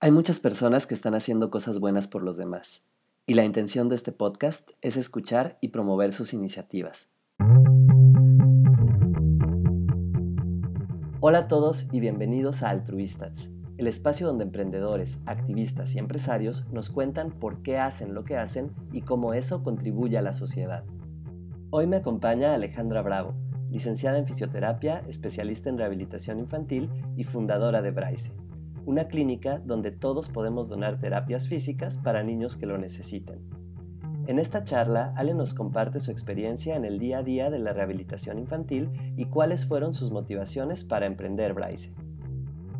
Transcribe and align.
Hay 0.00 0.12
muchas 0.12 0.38
personas 0.38 0.86
que 0.86 0.94
están 0.94 1.16
haciendo 1.16 1.50
cosas 1.50 1.80
buenas 1.80 2.06
por 2.06 2.22
los 2.22 2.36
demás, 2.36 2.86
y 3.26 3.34
la 3.34 3.44
intención 3.44 3.88
de 3.88 3.96
este 3.96 4.12
podcast 4.12 4.70
es 4.80 4.96
escuchar 4.96 5.58
y 5.60 5.70
promover 5.70 6.12
sus 6.12 6.32
iniciativas. 6.32 7.10
Hola 11.18 11.38
a 11.38 11.48
todos 11.48 11.92
y 11.92 11.98
bienvenidos 11.98 12.62
a 12.62 12.70
Altruistas, 12.70 13.50
el 13.76 13.88
espacio 13.88 14.28
donde 14.28 14.44
emprendedores, 14.44 15.18
activistas 15.26 15.96
y 15.96 15.98
empresarios 15.98 16.68
nos 16.70 16.90
cuentan 16.90 17.32
por 17.32 17.62
qué 17.62 17.78
hacen 17.78 18.14
lo 18.14 18.22
que 18.22 18.36
hacen 18.36 18.70
y 18.92 19.00
cómo 19.00 19.34
eso 19.34 19.64
contribuye 19.64 20.16
a 20.16 20.22
la 20.22 20.32
sociedad. 20.32 20.84
Hoy 21.70 21.88
me 21.88 21.96
acompaña 21.96 22.54
Alejandra 22.54 23.02
Bravo, 23.02 23.34
licenciada 23.68 24.18
en 24.18 24.28
fisioterapia, 24.28 25.02
especialista 25.08 25.70
en 25.70 25.78
rehabilitación 25.78 26.38
infantil 26.38 26.88
y 27.16 27.24
fundadora 27.24 27.82
de 27.82 27.90
Braise 27.90 28.32
una 28.88 29.06
clínica 29.06 29.60
donde 29.66 29.90
todos 29.90 30.30
podemos 30.30 30.70
donar 30.70 30.98
terapias 30.98 31.46
físicas 31.46 31.98
para 31.98 32.22
niños 32.22 32.56
que 32.56 32.64
lo 32.64 32.78
necesiten. 32.78 33.46
En 34.26 34.38
esta 34.38 34.64
charla, 34.64 35.12
Ale 35.14 35.34
nos 35.34 35.52
comparte 35.52 36.00
su 36.00 36.10
experiencia 36.10 36.74
en 36.74 36.86
el 36.86 36.98
día 36.98 37.18
a 37.18 37.22
día 37.22 37.50
de 37.50 37.58
la 37.58 37.74
rehabilitación 37.74 38.38
infantil 38.38 38.88
y 39.14 39.26
cuáles 39.26 39.66
fueron 39.66 39.92
sus 39.92 40.10
motivaciones 40.10 40.84
para 40.84 41.04
emprender 41.04 41.52
Bryce. 41.52 41.94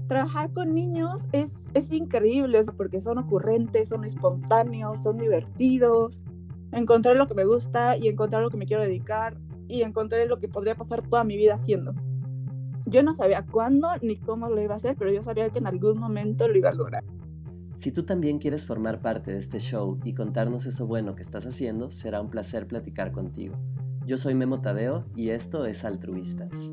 Trabajar 0.08 0.50
con 0.54 0.74
niños 0.74 1.26
es, 1.32 1.60
es 1.74 1.92
increíble 1.92 2.58
porque 2.74 3.02
son 3.02 3.18
ocurrentes, 3.18 3.90
son 3.90 4.04
espontáneos, 4.04 5.02
son 5.02 5.18
divertidos. 5.18 6.22
Encontrar 6.72 7.16
lo 7.16 7.26
que 7.26 7.34
me 7.34 7.44
gusta 7.44 7.98
y 7.98 8.08
encontrar 8.08 8.42
lo 8.42 8.48
que 8.48 8.56
me 8.56 8.64
quiero 8.64 8.82
dedicar 8.82 9.36
y 9.68 9.82
encontrar 9.82 10.26
lo 10.26 10.38
que 10.38 10.48
podría 10.48 10.74
pasar 10.74 11.06
toda 11.06 11.22
mi 11.22 11.36
vida 11.36 11.56
haciendo. 11.56 11.92
Yo 12.90 13.02
no 13.02 13.12
sabía 13.12 13.44
cuándo 13.44 13.88
ni 14.00 14.16
cómo 14.16 14.48
lo 14.48 14.62
iba 14.62 14.72
a 14.72 14.76
hacer, 14.78 14.96
pero 14.96 15.12
yo 15.12 15.22
sabía 15.22 15.50
que 15.50 15.58
en 15.58 15.66
algún 15.66 15.98
momento 15.98 16.48
lo 16.48 16.56
iba 16.56 16.70
a 16.70 16.74
lograr. 16.74 17.04
Si 17.74 17.92
tú 17.92 18.04
también 18.04 18.38
quieres 18.38 18.64
formar 18.64 19.02
parte 19.02 19.30
de 19.30 19.38
este 19.38 19.60
show 19.60 20.00
y 20.04 20.14
contarnos 20.14 20.64
eso 20.64 20.86
bueno 20.86 21.14
que 21.14 21.20
estás 21.20 21.44
haciendo, 21.44 21.90
será 21.90 22.22
un 22.22 22.30
placer 22.30 22.66
platicar 22.66 23.12
contigo. 23.12 23.56
Yo 24.06 24.16
soy 24.16 24.34
Memo 24.34 24.62
Tadeo 24.62 25.04
y 25.14 25.28
esto 25.30 25.66
es 25.66 25.84
Altruistas. 25.84 26.72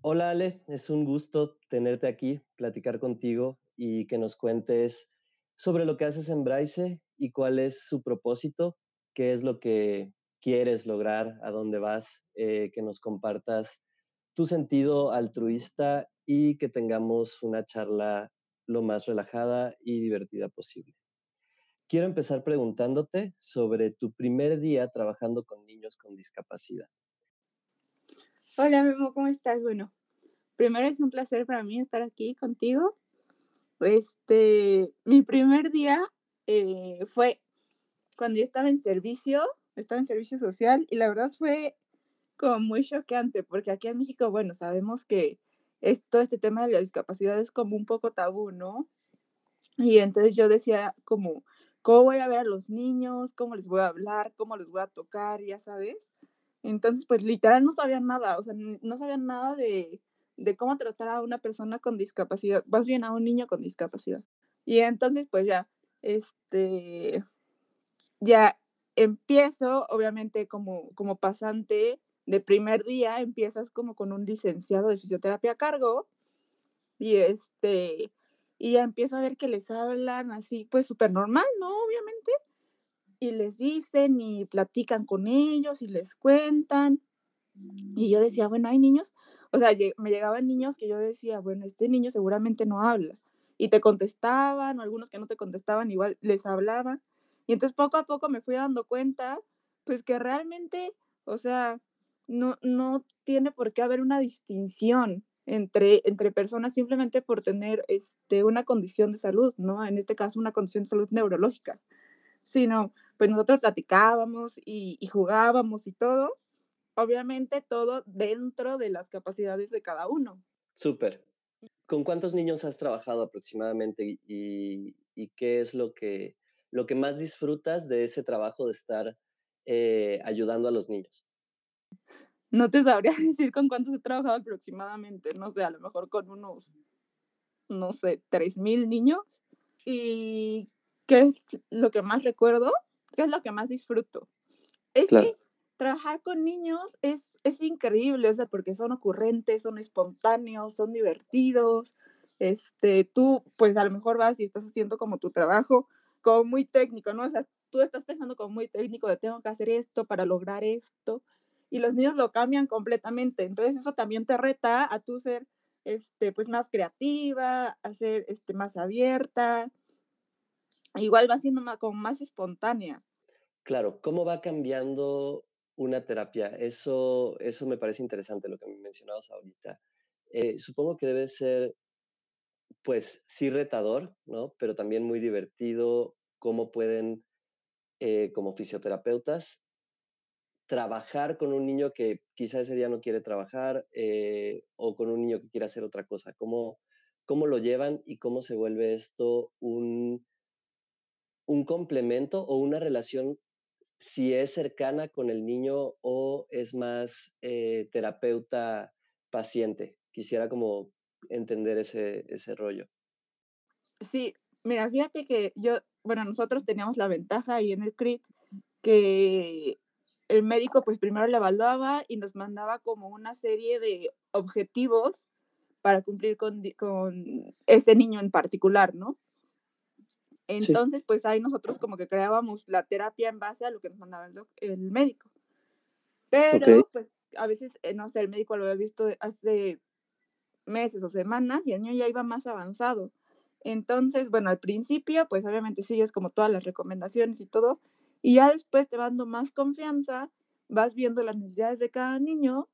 Hola 0.00 0.30
Ale, 0.30 0.64
es 0.68 0.88
un 0.88 1.04
gusto 1.04 1.58
tenerte 1.68 2.06
aquí, 2.06 2.40
platicar 2.56 3.00
contigo 3.00 3.58
y 3.76 4.06
que 4.06 4.16
nos 4.16 4.36
cuentes 4.36 5.12
sobre 5.54 5.84
lo 5.84 5.98
que 5.98 6.06
haces 6.06 6.30
en 6.30 6.44
Braise 6.44 7.02
y 7.18 7.30
cuál 7.30 7.58
es 7.58 7.86
su 7.86 8.02
propósito, 8.02 8.78
qué 9.14 9.34
es 9.34 9.42
lo 9.42 9.60
que 9.60 10.14
quieres 10.40 10.86
lograr, 10.86 11.38
a 11.42 11.50
dónde 11.50 11.78
vas, 11.78 12.22
eh, 12.36 12.70
que 12.72 12.80
nos 12.80 13.00
compartas 13.00 13.78
tu 14.38 14.46
sentido 14.46 15.10
altruista 15.10 16.08
y 16.24 16.58
que 16.58 16.68
tengamos 16.68 17.42
una 17.42 17.64
charla 17.64 18.30
lo 18.68 18.82
más 18.82 19.06
relajada 19.06 19.74
y 19.80 19.98
divertida 19.98 20.48
posible. 20.48 20.94
Quiero 21.88 22.06
empezar 22.06 22.44
preguntándote 22.44 23.34
sobre 23.36 23.90
tu 23.90 24.12
primer 24.12 24.60
día 24.60 24.86
trabajando 24.92 25.42
con 25.42 25.66
niños 25.66 25.96
con 25.96 26.14
discapacidad. 26.14 26.86
Hola 28.56 28.84
Memo, 28.84 29.12
¿cómo 29.12 29.26
estás? 29.26 29.60
Bueno, 29.60 29.92
primero 30.54 30.86
es 30.86 31.00
un 31.00 31.10
placer 31.10 31.44
para 31.44 31.64
mí 31.64 31.80
estar 31.80 32.02
aquí 32.02 32.36
contigo. 32.36 32.96
Este, 33.80 34.88
mi 35.04 35.22
primer 35.22 35.72
día 35.72 36.00
eh, 36.46 37.04
fue 37.06 37.42
cuando 38.16 38.38
yo 38.38 38.44
estaba 38.44 38.68
en 38.68 38.78
servicio, 38.78 39.42
estaba 39.74 39.98
en 39.98 40.06
servicio 40.06 40.38
social 40.38 40.86
y 40.88 40.94
la 40.94 41.08
verdad 41.08 41.32
fue 41.36 41.74
como 42.38 42.60
muy 42.60 42.82
choqueante, 42.82 43.42
porque 43.42 43.70
aquí 43.70 43.88
en 43.88 43.98
México, 43.98 44.30
bueno, 44.30 44.54
sabemos 44.54 45.04
que 45.04 45.38
todo 46.10 46.22
este 46.22 46.38
tema 46.38 46.66
de 46.66 46.72
la 46.72 46.80
discapacidad 46.80 47.38
es 47.38 47.52
como 47.52 47.76
un 47.76 47.84
poco 47.84 48.12
tabú, 48.12 48.52
¿no? 48.52 48.88
Y 49.76 49.98
entonces 49.98 50.36
yo 50.36 50.48
decía 50.48 50.94
como, 51.04 51.44
¿cómo 51.82 52.04
voy 52.04 52.18
a 52.18 52.28
ver 52.28 52.40
a 52.40 52.44
los 52.44 52.70
niños? 52.70 53.34
¿Cómo 53.34 53.54
les 53.56 53.66
voy 53.66 53.80
a 53.80 53.86
hablar? 53.88 54.32
¿Cómo 54.36 54.56
les 54.56 54.68
voy 54.68 54.82
a 54.82 54.88
tocar? 54.88 55.42
Ya 55.42 55.58
sabes. 55.58 56.08
Entonces, 56.62 57.06
pues 57.06 57.22
literal 57.22 57.62
no 57.64 57.72
sabían 57.72 58.06
nada, 58.06 58.38
o 58.38 58.42
sea, 58.42 58.54
no 58.56 58.98
sabían 58.98 59.26
nada 59.26 59.54
de, 59.54 60.00
de 60.36 60.56
cómo 60.56 60.76
tratar 60.76 61.08
a 61.08 61.22
una 61.22 61.38
persona 61.38 61.78
con 61.78 61.96
discapacidad, 61.96 62.64
más 62.66 62.86
bien 62.86 63.04
a 63.04 63.12
un 63.12 63.24
niño 63.24 63.46
con 63.46 63.62
discapacidad. 63.62 64.24
Y 64.64 64.80
entonces, 64.80 65.28
pues 65.30 65.46
ya, 65.46 65.68
este, 66.02 67.22
ya 68.20 68.58
empiezo, 68.96 69.86
obviamente, 69.88 70.48
como, 70.48 70.90
como 70.94 71.16
pasante 71.16 72.00
de 72.28 72.40
primer 72.40 72.84
día 72.84 73.20
empiezas 73.20 73.70
como 73.70 73.94
con 73.94 74.12
un 74.12 74.26
licenciado 74.26 74.88
de 74.88 74.98
fisioterapia 74.98 75.52
a 75.52 75.54
cargo 75.54 76.06
y 76.98 77.16
este 77.16 78.12
y 78.58 78.72
ya 78.72 78.82
empiezo 78.82 79.16
a 79.16 79.20
ver 79.20 79.38
que 79.38 79.48
les 79.48 79.70
hablan 79.70 80.30
así 80.30 80.66
pues 80.66 80.86
súper 80.86 81.10
normal, 81.10 81.46
¿no? 81.58 81.70
Obviamente. 81.70 82.32
Y 83.18 83.30
les 83.30 83.56
dicen 83.56 84.20
y 84.20 84.44
platican 84.44 85.06
con 85.06 85.26
ellos 85.26 85.80
y 85.80 85.88
les 85.88 86.14
cuentan. 86.14 87.00
Y 87.96 88.10
yo 88.10 88.20
decía, 88.20 88.46
bueno, 88.46 88.68
hay 88.68 88.78
niños, 88.78 89.12
o 89.50 89.58
sea, 89.58 89.70
me 89.96 90.10
llegaban 90.10 90.46
niños 90.46 90.76
que 90.76 90.86
yo 90.86 90.98
decía, 90.98 91.40
bueno, 91.40 91.64
este 91.66 91.88
niño 91.88 92.10
seguramente 92.10 92.66
no 92.66 92.82
habla. 92.82 93.16
Y 93.56 93.68
te 93.68 93.80
contestaban, 93.80 94.78
o 94.78 94.82
algunos 94.82 95.10
que 95.10 95.18
no 95.18 95.26
te 95.26 95.36
contestaban, 95.36 95.90
igual 95.90 96.18
les 96.20 96.46
hablaban. 96.46 97.02
Y 97.46 97.54
entonces 97.54 97.74
poco 97.74 97.96
a 97.96 98.04
poco 98.04 98.28
me 98.28 98.40
fui 98.42 98.54
dando 98.54 98.84
cuenta, 98.84 99.40
pues 99.84 100.02
que 100.04 100.18
realmente, 100.18 100.94
o 101.24 101.38
sea, 101.38 101.80
no, 102.28 102.56
no 102.62 103.04
tiene 103.24 103.50
por 103.50 103.72
qué 103.72 103.82
haber 103.82 104.00
una 104.00 104.20
distinción 104.20 105.24
entre, 105.46 106.02
entre 106.04 106.30
personas 106.30 106.74
simplemente 106.74 107.22
por 107.22 107.42
tener 107.42 107.82
este, 107.88 108.44
una 108.44 108.64
condición 108.64 109.12
de 109.12 109.18
salud, 109.18 109.54
¿no? 109.56 109.84
En 109.84 109.98
este 109.98 110.14
caso, 110.14 110.38
una 110.38 110.52
condición 110.52 110.84
de 110.84 110.88
salud 110.88 111.08
neurológica, 111.10 111.80
sino, 112.44 112.92
pues 113.16 113.30
nosotros 113.30 113.58
platicábamos 113.60 114.54
y, 114.64 114.98
jugábamos 115.10 115.86
y 115.86 115.92
todo, 115.92 116.38
obviamente 116.94 117.62
todo 117.62 118.02
dentro 118.06 118.76
de 118.76 118.90
las 118.90 119.08
capacidades 119.08 119.70
de 119.70 119.80
cada 119.80 120.06
uno. 120.06 120.42
Súper. 120.74 121.24
¿Con 121.86 122.04
cuántos 122.04 122.34
niños 122.34 122.64
has 122.64 122.76
trabajado 122.76 123.22
aproximadamente 123.22 124.18
y, 124.26 124.94
qué 125.34 125.60
es 125.60 125.74
lo 125.74 125.94
que, 125.94 126.36
lo 126.70 126.86
que 126.86 126.94
más 126.94 127.18
disfrutas 127.18 127.88
de 127.88 128.04
ese 128.04 128.22
trabajo 128.22 128.66
de 128.66 128.72
estar 128.72 129.16
eh, 129.64 130.20
ayudando 130.24 130.68
a 130.68 130.72
los 130.72 130.88
niños? 130.88 131.27
No 132.50 132.70
te 132.70 132.82
sabría 132.82 133.12
decir 133.18 133.52
con 133.52 133.68
cuántos 133.68 133.94
he 133.94 133.98
trabajado 133.98 134.36
aproximadamente, 134.36 135.32
no 135.38 135.50
sé, 135.52 135.64
a 135.64 135.70
lo 135.70 135.80
mejor 135.80 136.08
con 136.08 136.30
unos, 136.30 136.66
no 137.68 137.92
sé, 137.92 138.22
3.000 138.30 138.88
niños. 138.88 139.40
¿Y 139.84 140.68
qué 141.06 141.20
es 141.20 141.42
lo 141.70 141.90
que 141.90 142.02
más 142.02 142.22
recuerdo? 142.24 142.72
¿Qué 143.12 143.22
es 143.22 143.30
lo 143.30 143.42
que 143.42 143.52
más 143.52 143.68
disfruto? 143.68 144.28
Es 144.94 145.10
que 145.10 145.36
trabajar 145.76 146.20
con 146.22 146.44
niños 146.44 146.82
es, 147.02 147.30
es 147.44 147.62
increíble, 147.62 148.28
o 148.28 148.34
sea, 148.34 148.46
porque 148.46 148.74
son 148.74 148.92
ocurrentes, 148.92 149.62
son 149.62 149.78
espontáneos, 149.78 150.74
son 150.74 150.92
divertidos. 150.92 151.94
Este, 152.38 153.04
tú, 153.04 153.44
pues 153.56 153.76
a 153.76 153.84
lo 153.84 153.90
mejor 153.90 154.18
vas 154.18 154.40
y 154.40 154.44
estás 154.44 154.64
haciendo 154.64 154.98
como 154.98 155.18
tu 155.18 155.30
trabajo, 155.30 155.88
como 156.20 156.44
muy 156.44 156.64
técnico, 156.64 157.12
¿no? 157.14 157.24
O 157.24 157.30
sea, 157.30 157.46
tú 157.70 157.80
estás 157.80 158.04
pensando 158.04 158.36
como 158.36 158.54
muy 158.54 158.68
técnico 158.68 159.08
de 159.08 159.16
tengo 159.16 159.40
que 159.40 159.48
hacer 159.48 159.68
esto 159.68 160.04
para 160.04 160.24
lograr 160.26 160.64
esto 160.64 161.22
y 161.70 161.78
los 161.80 161.94
niños 161.94 162.16
lo 162.16 162.32
cambian 162.32 162.66
completamente. 162.66 163.44
Entonces 163.44 163.76
eso 163.76 163.92
también 163.92 164.26
te 164.26 164.36
reta 164.36 164.86
a 164.92 165.00
tú 165.00 165.20
ser 165.20 165.46
este, 165.84 166.32
pues 166.32 166.48
más 166.48 166.68
creativa, 166.68 167.78
a 167.82 167.94
ser 167.94 168.24
este, 168.28 168.54
más 168.54 168.76
abierta. 168.76 169.68
Igual 170.94 171.30
va 171.30 171.38
siendo 171.38 171.60
más, 171.60 171.78
como 171.78 171.98
más 171.98 172.20
espontánea. 172.20 173.04
Claro, 173.62 174.00
¿cómo 174.00 174.24
va 174.24 174.40
cambiando 174.40 175.44
una 175.76 176.04
terapia? 176.04 176.48
Eso, 176.48 177.38
eso 177.40 177.66
me 177.66 177.76
parece 177.76 178.02
interesante 178.02 178.48
lo 178.48 178.58
que 178.58 178.66
me 178.66 178.76
mencionabas 178.76 179.30
ahorita. 179.30 179.80
Eh, 180.30 180.58
supongo 180.58 180.96
que 180.96 181.06
debe 181.06 181.28
ser, 181.28 181.74
pues 182.82 183.24
sí 183.26 183.50
retador, 183.50 184.14
¿no? 184.26 184.54
Pero 184.58 184.74
también 184.74 185.04
muy 185.04 185.20
divertido 185.20 186.16
cómo 186.38 186.70
pueden, 186.70 187.24
eh, 188.00 188.32
como 188.34 188.54
fisioterapeutas, 188.54 189.67
trabajar 190.68 191.38
con 191.38 191.52
un 191.52 191.66
niño 191.66 191.92
que 191.92 192.20
quizá 192.34 192.60
ese 192.60 192.76
día 192.76 192.88
no 192.88 193.00
quiere 193.00 193.20
trabajar 193.20 193.88
eh, 193.92 194.62
o 194.76 194.94
con 194.94 195.08
un 195.08 195.22
niño 195.22 195.40
que 195.40 195.48
quiere 195.48 195.66
hacer 195.66 195.82
otra 195.82 196.04
cosa? 196.04 196.34
¿Cómo, 196.34 196.78
¿Cómo 197.26 197.48
lo 197.48 197.58
llevan 197.58 198.00
y 198.04 198.18
cómo 198.18 198.42
se 198.42 198.54
vuelve 198.54 198.94
esto 198.94 199.50
un, 199.58 200.24
un 201.46 201.64
complemento 201.64 202.44
o 202.44 202.58
una 202.58 202.78
relación 202.78 203.40
si 203.98 204.34
es 204.34 204.54
cercana 204.54 205.08
con 205.08 205.30
el 205.30 205.44
niño 205.44 205.94
o 206.02 206.46
es 206.50 206.74
más 206.74 207.36
eh, 207.40 207.88
terapeuta-paciente? 207.90 209.96
Quisiera 210.12 210.48
como 210.48 210.92
entender 211.30 211.78
ese, 211.78 212.24
ese 212.28 212.54
rollo. 212.54 212.88
Sí, 214.12 214.34
mira, 214.64 214.88
fíjate 214.90 215.24
que 215.24 215.52
yo, 215.56 215.78
bueno, 216.04 216.24
nosotros 216.24 216.64
teníamos 216.64 216.98
la 216.98 217.08
ventaja 217.08 217.56
ahí 217.56 217.72
en 217.72 217.82
el 217.82 217.94
CRIT 217.94 218.22
que 218.82 219.80
el 220.28 220.42
médico 220.42 220.82
pues 220.82 220.98
primero 220.98 221.26
le 221.26 221.36
evaluaba 221.36 222.04
y 222.06 222.18
nos 222.18 222.34
mandaba 222.34 222.78
como 222.78 223.08
una 223.08 223.34
serie 223.34 223.80
de 223.80 224.10
objetivos 224.30 225.28
para 225.80 226.02
cumplir 226.02 226.36
con, 226.36 226.62
con 226.76 227.54
ese 227.66 227.96
niño 227.96 228.20
en 228.20 228.30
particular, 228.30 228.94
¿no? 228.94 229.16
Entonces, 230.48 231.04
pues 231.04 231.26
ahí 231.26 231.40
nosotros 231.40 231.78
como 231.78 231.96
que 231.96 232.08
creábamos 232.08 232.64
la 232.66 232.82
terapia 232.82 233.28
en 233.28 233.38
base 233.38 233.66
a 233.66 233.70
lo 233.70 233.80
que 233.80 233.90
nos 233.90 233.98
mandaba 233.98 234.28
el, 234.56 234.78
médico. 234.78 235.30
Pero, 236.30 236.88
pues 236.90 237.12
a 237.36 237.46
veces, 237.46 237.72
eh, 237.82 237.94
no 237.94 238.08
sé, 238.08 238.20
el 238.20 238.28
médico 238.28 238.56
lo 238.56 238.64
había 238.64 238.76
visto 238.76 239.08
hace 239.20 239.78
meses 240.64 241.02
o 241.02 241.08
semanas 241.08 241.62
y 241.66 241.72
el 241.72 241.82
niño 241.82 241.94
ya 241.94 242.08
iba 242.08 242.22
más 242.22 242.46
avanzado. 242.46 243.12
Entonces, 243.60 244.30
bueno, 244.30 244.48
al 244.48 244.58
principio, 244.58 245.26
pues 245.28 245.44
obviamente 245.44 245.82
sigues 245.82 246.12
como 246.12 246.30
todas 246.30 246.50
las 246.50 246.64
recomendaciones 246.64 247.40
y 247.40 247.46
todo, 247.46 247.80
y 248.22 248.34
ya 248.36 248.50
después 248.50 248.88
te 248.88 248.96
dando 248.96 249.26
más 249.26 249.52
confianza, 249.52 250.30
vas 250.68 250.94
viendo 250.94 251.22
las 251.22 251.36
necesidades 251.36 251.78
de 251.78 251.90
cada 251.90 252.18
niño 252.18 252.68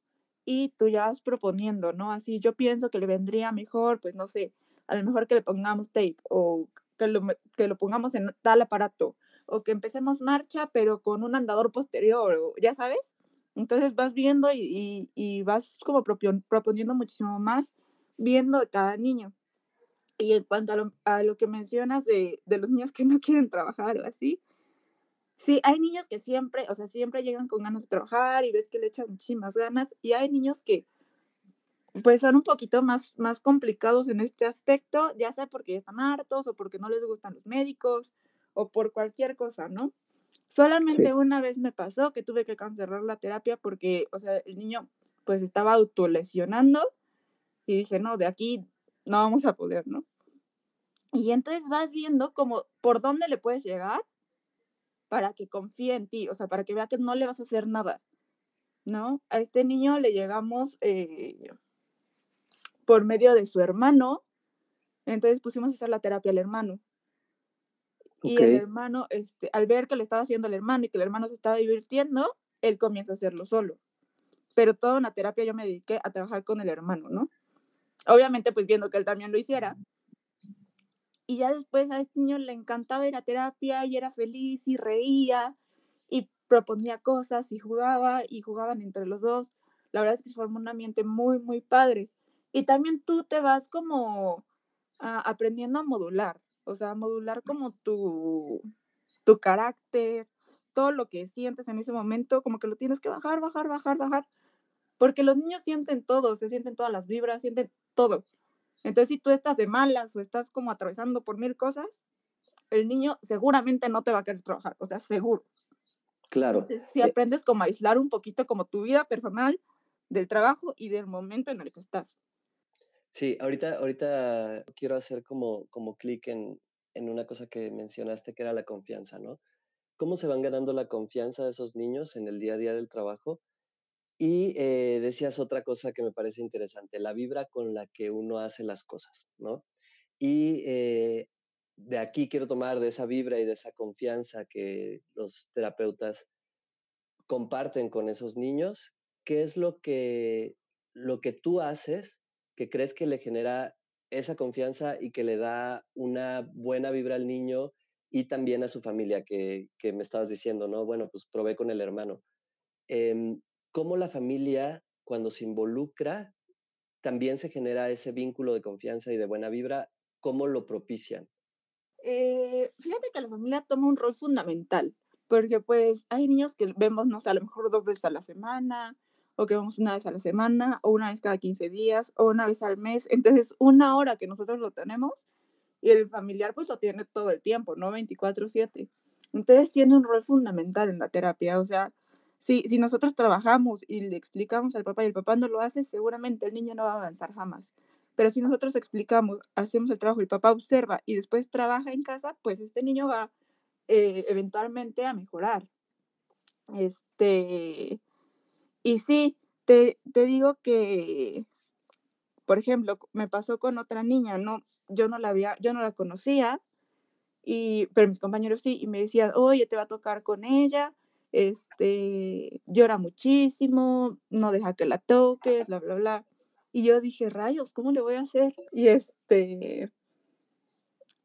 y 0.45 0.71
tú 0.77 0.89
ya 0.89 1.07
vas 1.07 1.21
proponiendo, 1.21 1.93
¿no? 1.93 2.13
Así 2.13 2.39
yo 2.39 2.55
pienso 2.55 2.91
que 2.91 2.99
le 2.99 3.07
vendría 3.07 3.53
mejor, 3.53 4.01
pues 4.01 4.15
no 4.15 4.27
sé, 4.29 4.53
a 4.87 4.97
lo 4.97 5.05
mejor 5.05 5.27
que 5.27 5.37
le 5.37 5.43
pongamos 5.43 5.91
tape 5.91 6.17
o 6.29 6.69
que 6.99 7.09
lo, 7.09 7.23
que 7.57 7.69
lo 7.69 7.77
pongamos 7.77 8.15
en 8.15 8.35
tal 8.43 8.63
aparato 8.63 9.17
o 9.47 9.63
que 9.63 9.73
empecemos 9.73 10.21
marcha 10.21 10.71
pero 10.73 11.01
con 11.03 11.23
un 11.23 11.35
andador 11.35 11.73
posterior, 11.73 12.37
ya 12.61 12.75
sabes. 12.75 13.15
Entonces 13.55 13.95
vas 13.95 14.13
viendo 14.13 14.51
y, 14.53 15.09
y, 15.15 15.43
vas 15.45 15.77
como 15.85 16.03
proponiendo 16.03 16.95
muchísimo 16.95 17.39
más 17.39 17.71
viendo 18.17 18.69
cada 18.71 18.97
niño. 18.97 19.33
Y 20.19 20.33
en 20.33 20.45
cuanto 20.45 20.73
a 20.73 20.77
lo, 20.77 20.93
a 21.05 21.23
lo 21.23 21.37
que 21.37 21.47
mencionas 21.47 22.05
de, 22.05 22.41
de, 22.47 22.59
los 22.59 22.69
niños 22.71 22.93
que 22.93 23.05
no 23.05 23.21
quieren 23.21 23.51
trabajar 23.51 23.99
o 23.99 24.07
así, 24.07 24.41
sí, 25.37 25.61
hay 25.63 25.79
niños 25.79 26.09
que 26.09 26.19
siempre, 26.19 26.67
o 26.69 26.75
sea, 26.75 26.89
siempre 26.89 27.23
llegan 27.23 27.49
con 27.49 27.63
ganas 27.63 27.83
de 27.83 27.89
trabajar 27.89 28.45
y 28.45 28.53
ves 28.53 28.69
que 28.69 28.79
le 28.79 28.87
echan 28.87 29.07
muchísimas 29.09 29.55
ganas 29.55 29.95
y 30.03 30.13
hay 30.13 30.29
niños 30.29 30.63
que 30.63 30.87
pues 32.03 32.23
son 32.23 32.35
un 32.37 32.43
poquito 32.43 32.83
más, 32.83 33.15
más 33.17 33.39
complicados 33.39 34.09
en 34.09 34.21
este 34.21 34.47
aspecto, 34.47 35.13
ya 35.17 35.33
sea 35.33 35.47
porque 35.47 35.77
están 35.77 36.01
hartos 36.01 36.47
o 36.47 36.55
porque 36.55 36.79
no 36.79 36.89
les 36.89 37.05
gustan 37.05 37.35
los 37.35 37.47
médicos 37.47 38.13
o 38.53 38.69
por 38.69 38.93
cualquier 38.93 39.37
cosa, 39.37 39.69
¿no? 39.69 39.93
Solamente 40.49 41.15
una 41.15 41.41
vez 41.41 41.57
me 41.57 41.73
pasó 41.73 42.13
que 42.13 42.23
tuve 42.23 42.45
que 42.45 42.57
cancelar 42.57 43.03
la 43.03 43.17
terapia 43.17 43.57
porque, 43.57 44.07
o 44.13 44.19
sea, 44.19 44.39
el 44.39 44.59
niño 44.59 44.89
pues 45.25 45.43
estaba 45.43 45.73
autolesionando 45.73 46.81
y 47.67 47.77
dije, 47.77 47.99
no, 47.99 48.17
de 48.17 48.27
aquí 48.27 48.67
no 49.05 49.19
vamos 49.19 49.45
a 49.45 49.55
poder, 49.55 49.87
¿no? 49.87 50.05
Y 51.13 51.31
entonces 51.31 51.69
vas 51.69 51.93
viendo 51.93 52.35
como 52.35 52.67
por 52.81 53.01
dónde 53.01 53.29
le 53.29 53.39
puedes 53.39 53.63
llegar 53.63 54.01
para 55.15 55.33
que 55.33 55.47
confíe 55.47 55.95
en 55.95 56.09
ti, 56.09 56.29
o 56.29 56.35
sea, 56.35 56.49
para 56.49 56.65
que 56.65 56.75
vea 56.75 56.89
que 56.89 56.99
no 56.99 57.15
le 57.15 57.25
vas 57.25 57.39
a 57.39 57.45
hacer 57.45 57.69
nada, 57.69 58.03
¿no? 58.85 59.23
A 59.31 59.39
este 59.39 59.63
niño 59.63 60.01
le 60.01 60.11
llegamos 60.11 60.77
eh, 60.81 61.53
por 62.85 63.05
medio 63.05 63.33
de 63.35 63.47
su 63.47 63.61
hermano, 63.61 64.25
entonces 65.07 65.41
pusimos 65.41 65.71
a 65.71 65.75
hacer 65.75 65.89
la 65.89 66.01
terapia 66.01 66.33
al 66.33 66.39
hermano. 66.39 66.81
Y 68.25 68.43
el 68.43 68.57
hermano, 68.57 69.07
este, 69.09 69.51
al 69.53 69.69
ver 69.69 69.87
que 69.87 69.95
le 69.95 70.03
estaba 70.03 70.23
haciendo 70.23 70.49
el 70.49 70.55
hermano 70.55 70.87
y 70.87 70.89
que 70.89 70.99
el 70.99 71.03
hermano 71.03 71.29
se 71.29 71.35
estaba 71.35 71.59
divirtiendo, 71.59 72.35
él 72.61 72.77
comienza 72.77 73.13
a 73.13 73.15
hacerlo 73.15 73.47
solo. 73.47 73.79
Pero 74.57 74.75
toda 74.75 74.99
una 74.99 75.13
terapia 75.13 75.45
yo 75.45 75.55
me 75.55 75.65
dediqué 75.65 76.01
a 76.03 76.11
trabajar 76.11 76.43
con 76.43 76.61
el 76.61 76.69
hermano, 76.69 77.09
¿no? 77.09 77.31
Obviamente, 78.09 78.51
pues 78.51 78.67
viendo 78.67 78.91
que 78.91 78.97
él 78.97 79.05
también 79.05 79.31
lo 79.31 79.39
hiciera. 79.39 79.77
Y 81.27 81.39
ya 81.39 81.53
después 81.53 81.91
a 81.91 82.01
este 82.01 82.21
niño 82.21 82.39
le 82.39 82.53
encantaba 82.53 83.07
ir 83.07 83.17
a 83.17 83.23
terapia 83.23 83.85
y 83.87 83.97
era 83.97 84.13
feliz 84.13 84.69
y 84.69 84.77
reía 84.77 85.57
y 86.09 86.29
proponía 86.49 86.99
cosas 86.99 87.51
y 87.53 87.59
jugaba 87.59 88.23
y 88.29 88.43
jugaban 88.43 88.83
entre 88.83 89.07
los 89.07 89.21
dos. 89.21 89.57
La 89.93 90.01
verdad 90.01 90.17
es 90.17 90.23
que 90.23 90.31
se 90.31 90.35
formó 90.35 90.59
un 90.59 90.69
ambiente 90.69 91.05
muy, 91.05 91.39
muy 91.39 91.61
padre. 91.61 92.11
Y 92.53 92.65
también 92.65 93.01
tú 93.01 93.25
te 93.25 93.41
vas 93.41 93.69
como 93.69 94.45
aprendiendo 94.99 95.81
a 95.81 95.83
modular, 95.83 96.41
o 96.65 96.77
sea, 96.77 96.91
a 96.93 96.95
modular 96.95 97.43
como 97.43 97.73
tu, 97.73 98.63
tu 99.25 99.39
carácter, 99.39 100.29
todo 100.73 100.93
lo 100.93 101.09
que 101.09 101.27
sientes 101.29 101.69
en 101.69 101.79
ese 101.79 101.93
momento, 101.93 102.43
como 102.43 102.59
que 102.59 102.67
lo 102.67 102.77
tienes 102.77 103.01
que 103.01 103.09
bajar, 103.09 103.41
bajar, 103.41 103.69
bajar, 103.69 103.99
bajar, 103.99 104.27
porque 104.99 105.23
los 105.23 105.37
niños 105.37 105.63
sienten 105.63 106.05
todo, 106.05 106.37
se 106.37 106.49
sienten 106.49 106.77
todas 106.77 106.93
las 106.93 107.07
vibras, 107.07 107.43
sienten 107.43 107.71
todo. 107.95 108.25
Entonces, 108.85 109.09
si 109.09 109.19
tú 109.19 109.31
estás 109.31 109.57
de 109.57 109.67
malas 109.67 110.15
o 110.17 110.21
estás 110.21 110.51
como 110.51 110.71
atravesando 110.71 111.25
por 111.25 111.39
mil 111.39 111.57
cosas, 111.57 112.03
el 112.71 112.89
niño 112.89 113.19
seguramente 113.23 113.89
no 113.89 114.03
te 114.03 114.13
va 114.13 114.21
a 114.21 114.25
querer 114.25 114.43
trabajar, 114.43 114.77
o 114.79 114.87
sea, 114.87 115.01
seguro. 115.01 115.45
Claro. 116.31 116.67
si 116.93 117.01
eh 117.01 117.03
aprendes 117.03 117.45
como 117.45 117.63
a 117.63 117.67
aislar 117.67 117.99
un 117.99 118.09
poquito 118.09 118.47
como 118.47 118.67
tu 118.67 118.83
vida 118.83 119.05
personal 119.05 119.61
del 120.11 120.29
trabajo 120.29 120.75
y 120.77 120.89
del 120.89 121.07
momento 121.07 121.51
en 121.51 121.61
el 121.61 121.73
que 121.73 121.81
estás. 121.81 122.17
Sí, 123.11 123.39
ahorita, 123.41 123.77
ahorita 123.79 124.65
quiero 124.75 124.97
hacer 124.97 125.23
como, 125.23 125.67
como 125.69 125.97
clic 125.97 126.27
en, 126.29 126.61
en 126.95 127.09
una 127.09 127.27
cosa 127.27 127.47
que 127.47 127.71
mencionaste, 127.71 128.35
que 128.35 128.43
era 128.43 128.53
la 128.53 128.65
confianza, 128.65 129.19
¿no? 129.19 129.41
¿Cómo 129.97 130.17
se 130.17 130.27
van 130.29 130.43
ganando 130.43 130.73
la 130.73 130.89
confianza 130.89 131.45
de 131.45 131.51
esos 131.51 131.77
niños 131.77 132.17
en 132.17 132.29
el 132.29 132.41
día 132.41 132.55
a 132.55 132.59
día 132.59 132.75
del 132.75 132.89
trabajo? 132.89 133.41
Y 134.19 134.55
eh, 134.57 135.01
decías 135.01 135.39
otra 135.39 135.63
cosa 135.63 135.93
que 135.93 136.03
me 136.03 136.13
parece 136.13 136.41
interesante, 136.41 137.01
la 137.01 137.13
vibra 137.13 137.47
con 137.47 137.75
la 137.75 137.87
que 137.89 138.11
uno 138.11 138.39
hace 138.39 138.63
las 138.63 138.85
cosas, 138.85 139.27
¿no? 139.39 139.65
Y 140.19 140.63
eh, 140.67 141.29
de 141.77 141.99
aquí 141.99 142.29
quiero 142.29 142.47
tomar 142.47 142.81
de 142.81 142.89
esa 142.89 143.07
vibra 143.07 143.41
y 143.41 143.45
de 143.45 143.53
esa 143.53 143.73
confianza 143.73 144.45
que 144.45 145.03
los 145.15 145.51
terapeutas 145.53 146.27
comparten 147.27 147.91
con 147.91 148.09
esos 148.09 148.37
niños, 148.37 148.93
¿qué 149.25 149.43
es 149.43 149.57
lo 149.57 149.81
que, 149.81 150.55
lo 150.95 151.21
que 151.21 151.33
tú 151.33 151.61
haces 151.61 152.21
que 152.57 152.71
crees 152.71 152.95
que 152.95 153.07
le 153.07 153.19
genera 153.19 153.75
esa 154.11 154.37
confianza 154.37 154.97
y 155.01 155.11
que 155.11 155.25
le 155.25 155.37
da 155.37 155.85
una 155.95 156.49
buena 156.55 156.91
vibra 156.91 157.17
al 157.17 157.27
niño 157.27 157.73
y 158.11 158.29
también 158.29 158.63
a 158.63 158.69
su 158.69 158.81
familia, 158.81 159.25
que, 159.25 159.69
que 159.77 159.93
me 159.93 160.03
estabas 160.03 160.29
diciendo, 160.29 160.69
¿no? 160.69 160.85
Bueno, 160.85 161.09
pues 161.11 161.27
probé 161.27 161.57
con 161.57 161.71
el 161.71 161.81
hermano. 161.81 162.23
Eh, 162.87 163.37
cómo 163.75 163.97
la 163.97 164.09
familia, 164.09 164.85
cuando 165.03 165.33
se 165.33 165.45
involucra, 165.45 166.33
también 167.01 167.39
se 167.39 167.49
genera 167.49 167.91
ese 167.91 168.13
vínculo 168.13 168.55
de 168.55 168.63
confianza 168.63 169.13
y 169.13 169.17
de 169.17 169.27
buena 169.27 169.49
vibra, 169.49 169.91
¿cómo 170.21 170.47
lo 170.47 170.65
propician? 170.65 171.29
Eh, 172.05 172.71
fíjate 172.79 173.09
que 173.13 173.21
la 173.21 173.29
familia 173.29 173.67
toma 173.69 173.89
un 173.89 173.97
rol 173.97 174.15
fundamental, 174.15 174.95
porque 175.27 175.59
pues 175.59 176.07
hay 176.09 176.29
niños 176.29 176.55
que 176.55 176.73
vemos, 176.77 177.09
no 177.09 177.21
sé, 177.21 177.31
a 177.31 177.35
lo 177.35 177.41
mejor 177.41 177.69
dos 177.73 177.85
veces 177.85 178.05
a 178.05 178.11
la 178.11 178.23
semana, 178.23 178.97
o 179.35 179.47
que 179.47 179.57
vemos 179.57 179.77
una 179.81 179.95
vez 179.95 180.07
a 180.07 180.13
la 180.13 180.21
semana, 180.21 180.79
o 180.85 180.93
una 180.93 181.11
vez 181.11 181.21
cada 181.21 181.37
15 181.39 181.69
días, 181.69 182.13
o 182.15 182.27
una 182.27 182.47
vez 182.47 182.63
al 182.63 182.77
mes. 182.77 183.09
Entonces, 183.11 183.57
una 183.59 183.97
hora 183.97 184.17
que 184.17 184.29
nosotros 184.29 184.61
lo 184.61 184.71
tenemos 184.71 185.27
y 185.83 185.91
el 185.91 186.09
familiar 186.09 186.55
pues 186.55 186.69
lo 186.69 186.79
tiene 186.79 187.05
todo 187.07 187.31
el 187.31 187.43
tiempo, 187.43 187.75
¿no? 187.75 187.91
24/7. 187.91 188.89
Entonces, 189.33 189.73
tiene 189.73 189.97
un 189.97 190.05
rol 190.05 190.23
fundamental 190.23 190.91
en 190.91 191.01
la 191.01 191.09
terapia, 191.09 191.59
o 191.59 191.65
sea, 191.65 191.93
si, 192.45 192.61
si 192.69 192.79
nosotros 192.79 193.15
trabajamos 193.15 193.85
y 193.89 194.03
le 194.03 194.17
explicamos 194.17 194.75
al 194.77 194.85
papá 194.85 195.03
y 195.03 195.07
el 195.07 195.15
papá 195.15 195.35
no 195.35 195.49
lo 195.49 195.61
hace, 195.61 195.83
seguramente 195.83 196.45
el 196.45 196.53
niño 196.53 196.75
no 196.75 196.85
va 196.85 196.93
a 196.93 196.97
avanzar 196.97 197.33
jamás. 197.33 197.71
Pero 198.17 198.31
si 198.31 198.43
nosotros 198.43 198.77
explicamos, 198.77 199.39
hacemos 199.55 199.89
el 199.89 199.99
trabajo, 199.99 200.21
el 200.21 200.29
papá 200.29 200.53
observa 200.53 201.01
y 201.07 201.15
después 201.15 201.49
trabaja 201.49 201.91
en 201.95 202.03
casa, 202.03 202.37
pues 202.43 202.61
este 202.61 202.83
niño 202.83 203.09
va 203.09 203.31
eh, 203.89 204.27
eventualmente 204.29 205.07
a 205.07 205.15
mejorar. 205.15 205.67
Este, 206.77 207.99
y 208.83 208.99
sí, 208.99 209.39
te, 209.65 209.99
te 210.13 210.27
digo 210.27 210.59
que, 210.63 211.47
por 212.45 212.59
ejemplo, 212.59 212.99
me 213.15 213.27
pasó 213.27 213.57
con 213.57 213.79
otra 213.79 214.03
niña, 214.03 214.37
no, 214.37 214.63
yo 214.89 215.09
no 215.09 215.19
la 215.19 215.31
había, 215.31 215.57
yo 215.61 215.73
no 215.73 215.81
la 215.81 215.93
conocía, 215.93 216.61
y, 217.43 217.87
pero 217.95 218.07
mis 218.07 218.21
compañeros 218.21 218.61
sí, 218.61 218.79
y 218.83 218.87
me 218.87 219.01
decían, 219.01 219.33
oye, 219.35 219.65
te 219.65 219.77
va 219.77 219.83
a 219.83 219.87
tocar 219.87 220.23
con 220.23 220.45
ella, 220.45 220.93
este, 221.35 222.63
llora 222.67 222.97
muchísimo, 222.97 224.19
no 224.31 224.53
deja 224.53 224.75
que 224.75 224.87
la 224.87 224.99
toque, 224.99 225.65
bla, 225.65 225.81
bla, 225.81 225.97
bla. 225.97 226.27
Y 226.73 226.85
yo 226.85 227.01
dije, 227.01 227.29
rayos, 227.29 227.73
¿cómo 227.73 227.91
le 227.91 228.01
voy 228.01 228.15
a 228.15 228.21
hacer? 228.21 228.55
Y 228.71 228.87
este, 228.87 229.91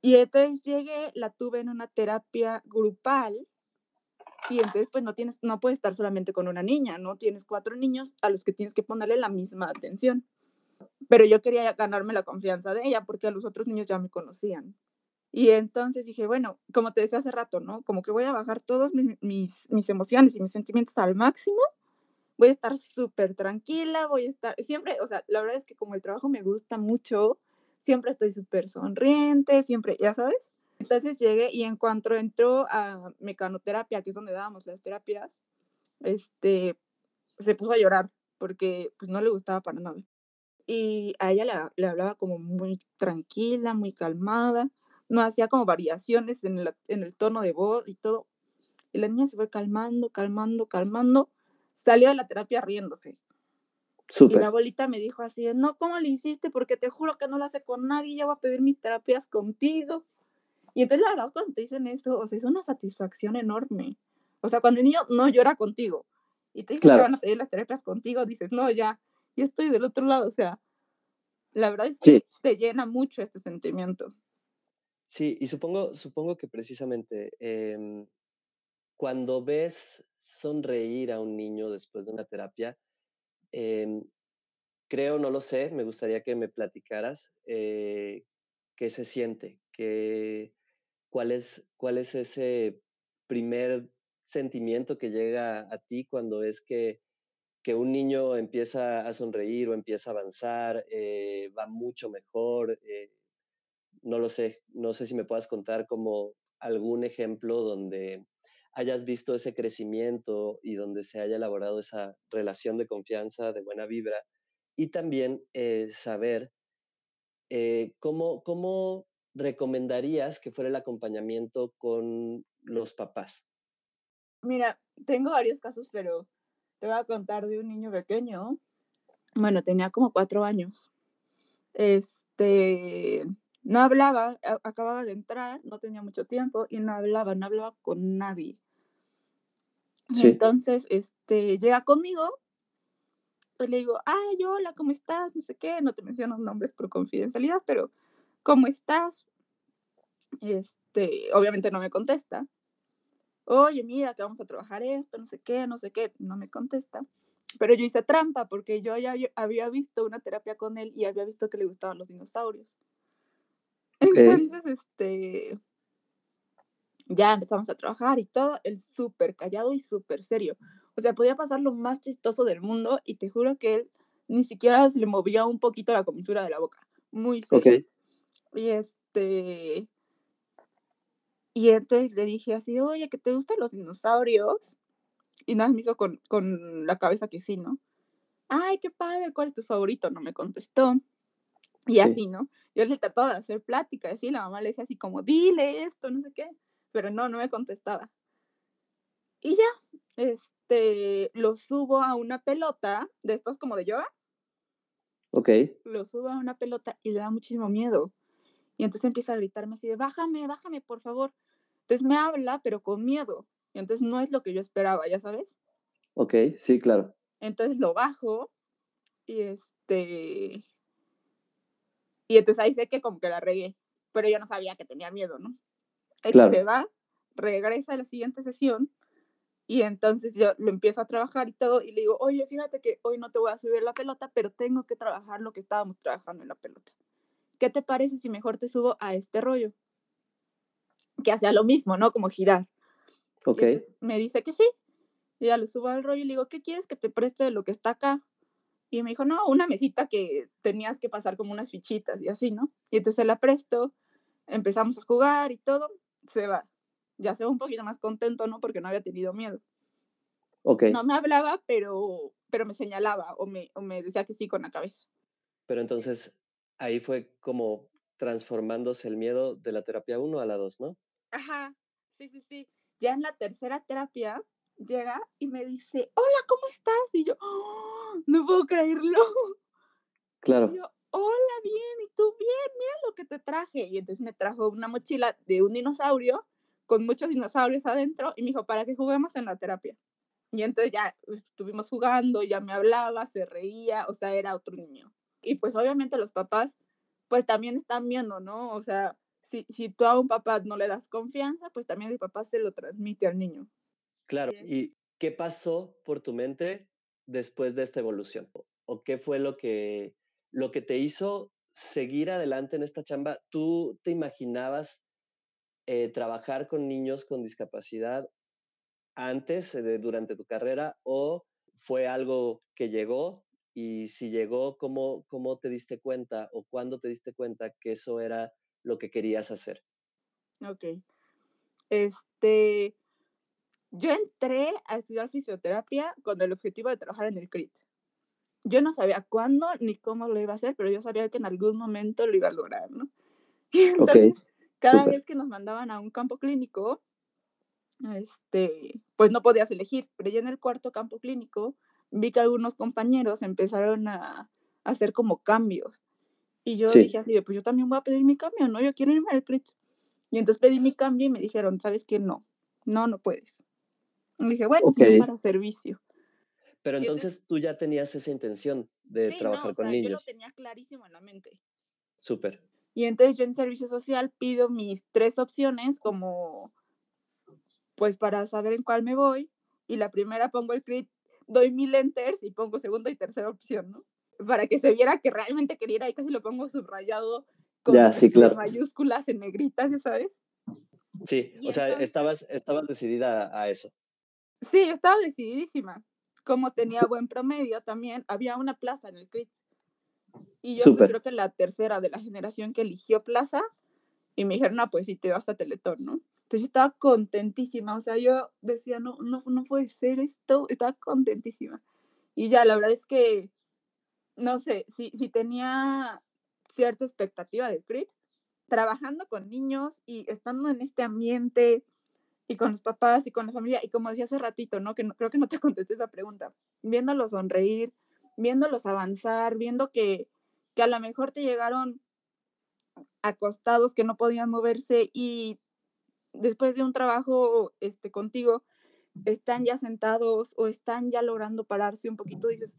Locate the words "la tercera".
273.22-273.82, 401.32-402.02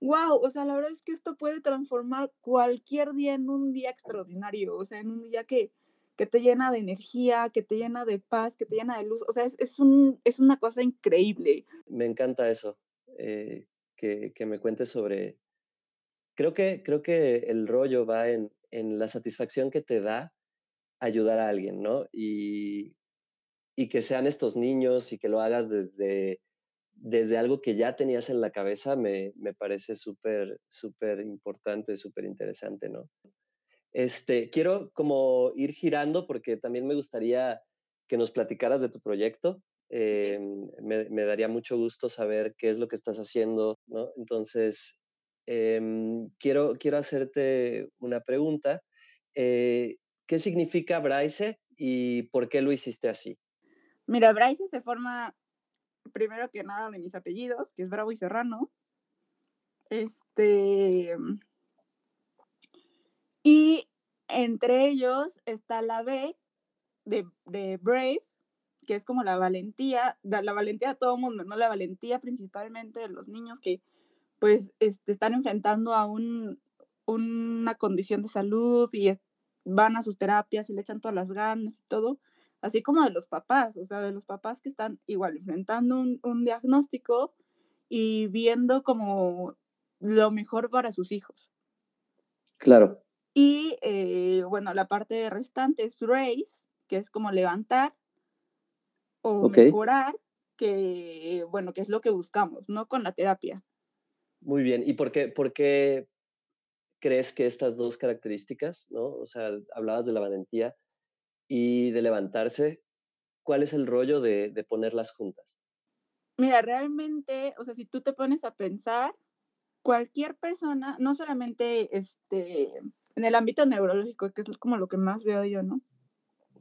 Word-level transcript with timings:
"Guau", 0.00 0.40
o 0.44 0.50
sea, 0.50 0.64
la 0.66 0.74
verdad 0.76 0.92
es 0.92 1.02
que 1.02 1.12
esto 1.12 1.36
puede 1.36 1.60
transformar 1.62 2.32
cualquier 2.42 3.14
día 3.14 3.34
en 3.34 3.50
un 3.50 3.72
día 3.72 3.90
extraordinario, 3.90 4.76
o 4.76 4.84
sea, 4.86 5.00
en 5.00 5.10
un 5.12 5.22
día 5.22 5.44
que 5.44 5.72
que 6.18 6.26
te 6.26 6.40
llena 6.40 6.70
de 6.72 6.78
energía, 6.80 7.50
que 7.54 7.62
te 7.62 7.76
llena 7.76 8.04
de 8.04 8.18
paz, 8.18 8.56
que 8.56 8.66
te 8.66 8.76
llena 8.76 8.98
de 8.98 9.04
luz, 9.06 9.22
o 9.28 9.32
sea, 9.32 9.44
es 9.44 9.56
es 9.58 9.78
un 9.78 10.20
es 10.24 10.40
una 10.40 10.58
cosa 10.58 10.82
increíble. 10.82 11.64
Me 11.86 12.04
encanta 12.06 12.50
eso, 12.50 12.78
eh, 13.18 13.66
que 13.96 14.32
que 14.34 14.46
me 14.46 14.58
cuentes 14.60 14.90
sobre 14.90 15.38
creo 16.36 16.54
que 16.54 16.82
creo 16.84 17.02
que 17.02 17.38
el 17.48 17.66
rollo 17.68 18.06
va 18.06 18.30
en 18.30 18.52
en 18.70 18.98
la 18.98 19.08
satisfacción 19.08 19.70
que 19.70 19.80
te 19.82 20.00
da 20.00 20.34
ayudar 21.00 21.38
a 21.40 21.48
alguien, 21.48 21.82
¿no? 21.82 22.06
Y 22.12 22.96
y 23.76 23.88
que 23.90 24.02
sean 24.02 24.26
estos 24.26 24.56
niños 24.56 25.12
y 25.12 25.18
que 25.18 25.28
lo 25.30 25.40
hagas 25.40 25.70
desde 25.70 26.40
desde 26.94 27.38
algo 27.38 27.60
que 27.62 27.76
ya 27.76 27.96
tenías 27.96 28.30
en 28.30 28.40
la 28.42 28.50
cabeza, 28.52 28.96
me 28.96 29.32
me 29.36 29.54
parece 29.54 29.96
súper 29.96 30.60
súper 30.68 31.20
importante, 31.20 31.96
súper 31.96 32.24
interesante, 32.26 32.88
¿no? 32.90 33.10
Este, 33.92 34.50
quiero 34.50 34.90
como 34.92 35.52
ir 35.54 35.72
girando 35.72 36.26
porque 36.26 36.56
también 36.56 36.86
me 36.86 36.94
gustaría 36.94 37.60
que 38.08 38.16
nos 38.16 38.30
platicaras 38.30 38.80
de 38.80 38.88
tu 38.88 39.00
proyecto. 39.00 39.62
Em, 39.90 40.68
me, 40.82 41.08
me 41.10 41.24
daría 41.24 41.48
mucho 41.48 41.76
gusto 41.76 42.08
saber 42.08 42.54
qué 42.58 42.70
es 42.70 42.78
lo 42.78 42.88
que 42.88 42.96
estás 42.96 43.18
haciendo, 43.18 43.78
¿no? 43.86 44.10
Entonces, 44.16 45.02
em, 45.46 46.28
quiero, 46.38 46.74
quiero 46.78 46.98
hacerte 46.98 47.88
una 47.98 48.20
pregunta. 48.20 48.82
Eh, 49.34 49.96
¿qué 50.28 50.38
significa 50.38 51.00
Braise 51.00 51.58
y 51.76 52.24
por 52.24 52.48
qué 52.48 52.62
lo 52.62 52.70
hiciste 52.70 53.08
así? 53.08 53.38
Mira, 54.06 54.32
Braille 54.32 54.68
se 54.70 54.80
forma 54.82 55.34
primero 56.12 56.48
que 56.50 56.62
nada 56.62 56.90
de 56.90 56.98
mis 56.98 57.14
apellidos, 57.14 57.72
que 57.72 57.82
es 57.82 57.90
Bravo 57.90 58.12
y 58.12 58.16
Serrano, 58.16 58.70
este, 59.90 61.16
y 63.42 63.88
entre 64.28 64.88
ellos 64.88 65.40
está 65.46 65.82
la 65.82 66.02
B 66.02 66.36
de 67.04 67.26
de 67.46 67.78
Brave, 67.78 68.24
que 68.86 68.94
es 68.96 69.04
como 69.04 69.22
la 69.24 69.38
valentía, 69.38 70.18
la 70.22 70.52
valentía 70.52 70.90
de 70.90 70.94
todo 70.96 71.16
mundo, 71.18 71.44
¿no? 71.44 71.56
La 71.56 71.68
valentía 71.68 72.20
principalmente 72.20 73.00
de 73.00 73.08
los 73.08 73.28
niños 73.28 73.60
que, 73.60 73.82
pues, 74.40 74.72
este, 74.80 75.12
están 75.12 75.34
enfrentando 75.34 75.94
a 75.94 76.06
un 76.06 76.60
una 77.06 77.74
condición 77.76 78.22
de 78.22 78.28
salud 78.28 78.88
y 78.92 79.18
van 79.64 79.96
a 79.96 80.02
sus 80.04 80.18
terapias 80.18 80.70
y 80.70 80.74
le 80.74 80.82
echan 80.82 81.00
todas 81.00 81.14
las 81.14 81.28
ganas 81.32 81.78
y 81.80 81.82
todo, 81.88 82.20
así 82.62 82.82
como 82.82 83.02
de 83.04 83.10
los 83.10 83.26
papás, 83.28 83.76
o 83.78 83.86
sea, 83.86 84.00
de 84.00 84.12
los 84.12 84.24
papás 84.24 84.60
que 84.62 84.68
están 84.70 85.00
igual 85.06 85.36
enfrentando 85.38 86.00
un 86.00 86.20
un 86.24 86.44
diagnóstico 86.44 87.34
y 87.88 88.28
viendo 88.28 88.82
como 88.84 89.56
lo 90.00 90.30
mejor 90.32 90.70
para 90.70 90.92
sus 90.92 91.12
hijos. 91.12 91.50
Claro, 92.58 93.04
Y, 93.40 93.78
eh, 93.82 94.42
bueno, 94.48 94.74
la 94.74 94.88
parte 94.88 95.30
restante 95.30 95.84
es 95.84 96.00
raise, 96.00 96.60
que 96.88 96.96
es 96.96 97.08
como 97.08 97.30
levantar 97.30 97.94
o 99.22 99.46
ok, 99.46 99.58
mejorar, 99.58 100.18
que, 100.56 101.44
bueno, 101.48 101.72
que 101.72 101.82
es 101.82 101.88
lo 101.88 102.00
que 102.00 102.10
buscamos, 102.10 102.68
¿no? 102.68 102.88
Con 102.88 103.04
la 103.04 103.12
terapia. 103.12 103.64
muy 104.40 104.62
bien. 104.62 104.82
¿Y 104.86 104.94
por 104.94 105.12
qué, 105.12 105.28
por 105.28 105.52
qué 105.52 106.08
crees 107.00 107.32
que 107.32 107.46
estas 107.46 107.76
dos 107.76 107.98
características, 107.98 108.88
¿no? 108.90 109.06
O 109.06 109.26
sea, 109.26 109.50
hablabas 109.74 110.06
de 110.06 110.12
la 110.12 110.20
valentía 110.20 110.76
y 111.48 111.92
de 111.92 112.02
levantarse, 112.02 112.82
¿cuál 113.44 113.62
es 113.64 113.74
el 113.74 113.86
rollo 113.86 114.20
de, 114.20 114.50
de 114.50 114.64
ponerlas 114.64 115.12
juntas? 115.12 115.58
Mira, 116.36 116.62
realmente, 116.62 117.54
o 117.58 117.64
sea, 117.64 117.74
si 117.74 117.84
tú 117.84 118.00
te 118.00 118.12
pones 118.12 118.44
a 118.44 118.54
pensar, 118.54 119.14
cualquier 119.82 120.36
persona, 120.36 120.96
no 121.00 121.14
solamente, 121.14 121.96
este, 121.96 122.80
en 123.18 123.24
el 123.24 123.34
ámbito 123.34 123.66
neurológico, 123.66 124.30
que 124.32 124.42
es 124.42 124.58
como 124.58 124.76
lo 124.76 124.86
que 124.86 124.96
más 124.96 125.24
veo 125.24 125.44
yo, 125.44 125.62
¿no? 125.62 125.80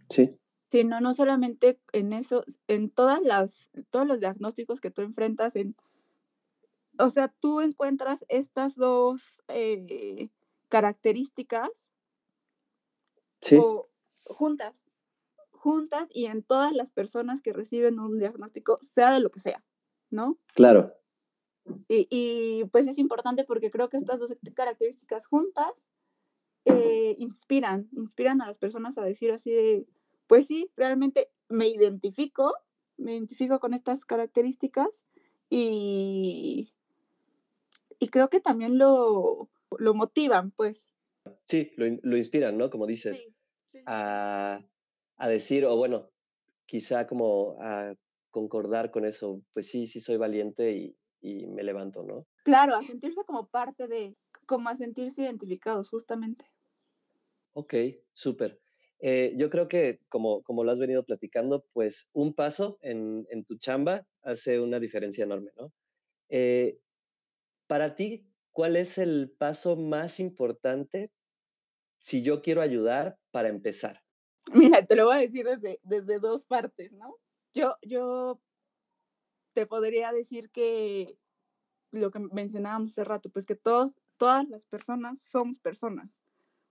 Sí, 0.10 0.38
Sino 0.72 1.00
no 1.00 1.13
solamente 1.13 1.80
en 1.93 2.13
eso, 2.13 2.43
en 2.67 2.89
todas 2.89 3.22
las 3.22 3.70
todos 3.89 4.08
los 4.08 4.20
diagnósticos 4.20 4.82
que 4.82 4.91
tú 4.91 5.02
enfrentas 5.02 5.56
en 5.56 5.76
o 7.00 7.10
sea, 7.12 7.28
tú 7.28 7.62
encuentras 7.62 8.26
estas 8.28 8.76
2 8.76 9.22
eh, 9.50 10.30
características 10.67 11.70
sí, 13.41 13.56
o 13.62 13.88
juntas, 14.26 14.84
juntas 15.52 16.08
y 16.10 16.26
en 16.26 16.41
todas 16.41 16.74
las 16.74 16.89
personas 16.89 17.43
que 17.43 17.54
reciben 17.54 18.00
un 18.00 18.17
diagnóstico, 18.17 18.78
sea 18.82 19.12
de 19.12 19.20
lo 19.20 19.30
que 19.30 19.39
sea, 19.39 19.63
¿no? 20.10 20.39
claro. 20.56 20.93
Y 21.88 22.08
y, 22.10 22.65
pues, 22.72 22.88
es 22.88 22.98
importante 22.98 23.43
porque 23.43 23.70
creo 23.70 23.89
que 23.89 23.98
estas 23.98 24.20
2 24.20 24.32
características 24.56 25.28
juntas, 25.28 25.88
eh, 26.68 27.16
inspiran, 27.20 27.90
inspiran 27.94 28.42
a 28.42 28.48
las 28.48 28.58
personas 28.60 28.98
a 28.98 29.04
decir 29.04 29.32
así 29.32 29.52
de: 29.52 29.88
"Pues 30.28 30.48
sí, 30.48 30.72
realmente 30.78 31.32
me 31.50 31.68
identifico, 31.70 32.54
me 32.98 33.14
identifico 33.14 33.60
con 33.60 33.74
estas 33.74 34.06
características", 34.06 35.06
y 35.50 36.74
y 38.00 38.10
creo 38.10 38.30
que 38.30 38.40
también 38.42 38.78
lo 38.78 39.50
lo 39.78 39.94
motivan, 39.94 40.52
pues. 40.52 40.94
Sí, 41.46 41.72
lo, 41.78 41.86
lo 42.04 42.18
inspiran, 42.18 42.58
¿no? 42.58 42.70
Como 42.70 42.86
dices, 42.88 43.28
sí, 43.28 43.36
sí. 43.68 43.80
a, 43.86 44.62
a 45.18 45.30
decir, 45.30 45.66
o 45.66 45.76
bueno, 45.78 46.12
quizá 46.66 47.08
como 47.08 47.58
a 47.62 47.96
concordar 48.32 48.92
con 48.92 49.06
eso, 49.06 49.44
pues 49.54 49.70
sí, 49.70 49.88
sí 49.88 50.00
soy 50.02 50.18
valiente 50.18 50.72
y, 50.74 50.98
y 51.22 51.48
me 51.48 51.64
levanto, 51.64 52.04
¿no? 52.04 52.28
Claro, 52.44 52.74
a 52.76 52.82
sentirse 52.82 53.24
como 53.26 53.48
parte 53.48 53.88
de, 53.88 54.18
como 54.48 54.70
a 54.70 54.76
sentirse 54.76 55.22
identificados, 55.22 55.90
justamente. 55.90 56.46
Ok, 57.60 57.74
súper. 58.13 58.62
Eh, 59.00 59.34
yo 59.36 59.50
creo 59.50 59.67
que 59.67 60.00
como, 60.10 60.43
como 60.43 60.63
lo 60.63 60.70
has 60.72 60.80
venido 60.80 61.04
platicando, 61.04 61.65
pues 61.74 62.12
un 62.13 62.36
paso 62.36 62.78
en, 62.84 63.26
en 63.32 63.46
tu 63.46 63.58
chamba 63.58 64.06
hace 64.22 64.60
una 64.60 64.80
diferencia 64.80 65.24
enorme, 65.24 65.52
¿no? 65.58 65.74
Eh, 66.30 66.80
para 67.67 67.96
ti, 67.96 68.28
¿cuál 68.52 68.76
es 68.76 69.00
el 69.00 69.32
paso 69.38 69.76
más 69.76 70.20
importante 70.20 71.12
si 71.98 72.24
yo 72.24 72.43
quiero 72.43 72.62
ayudar 72.62 73.20
para 73.32 73.50
empezar? 73.50 74.04
Mira, 74.54 74.86
te 74.86 74.96
lo 74.96 75.06
voy 75.06 75.15
a 75.15 75.20
decir 75.20 75.46
desde, 75.48 75.80
desde 75.84 76.20
dos 76.20 76.46
partes, 76.46 76.91
¿no? 76.91 77.15
Yo, 77.56 77.76
yo 77.82 78.39
te 79.54 79.65
podría 79.65 80.13
decir 80.13 80.52
que 80.52 81.17
lo 81.91 82.12
que 82.12 82.20
mencionábamos 82.20 82.93
hace 82.93 83.04
rato, 83.04 83.30
pues 83.30 83.46
que 83.46 83.56
todos, 83.56 83.96
todas 84.17 84.48
las 84.50 84.65
personas 84.65 85.22
somos 85.22 85.60
personas. 85.60 86.27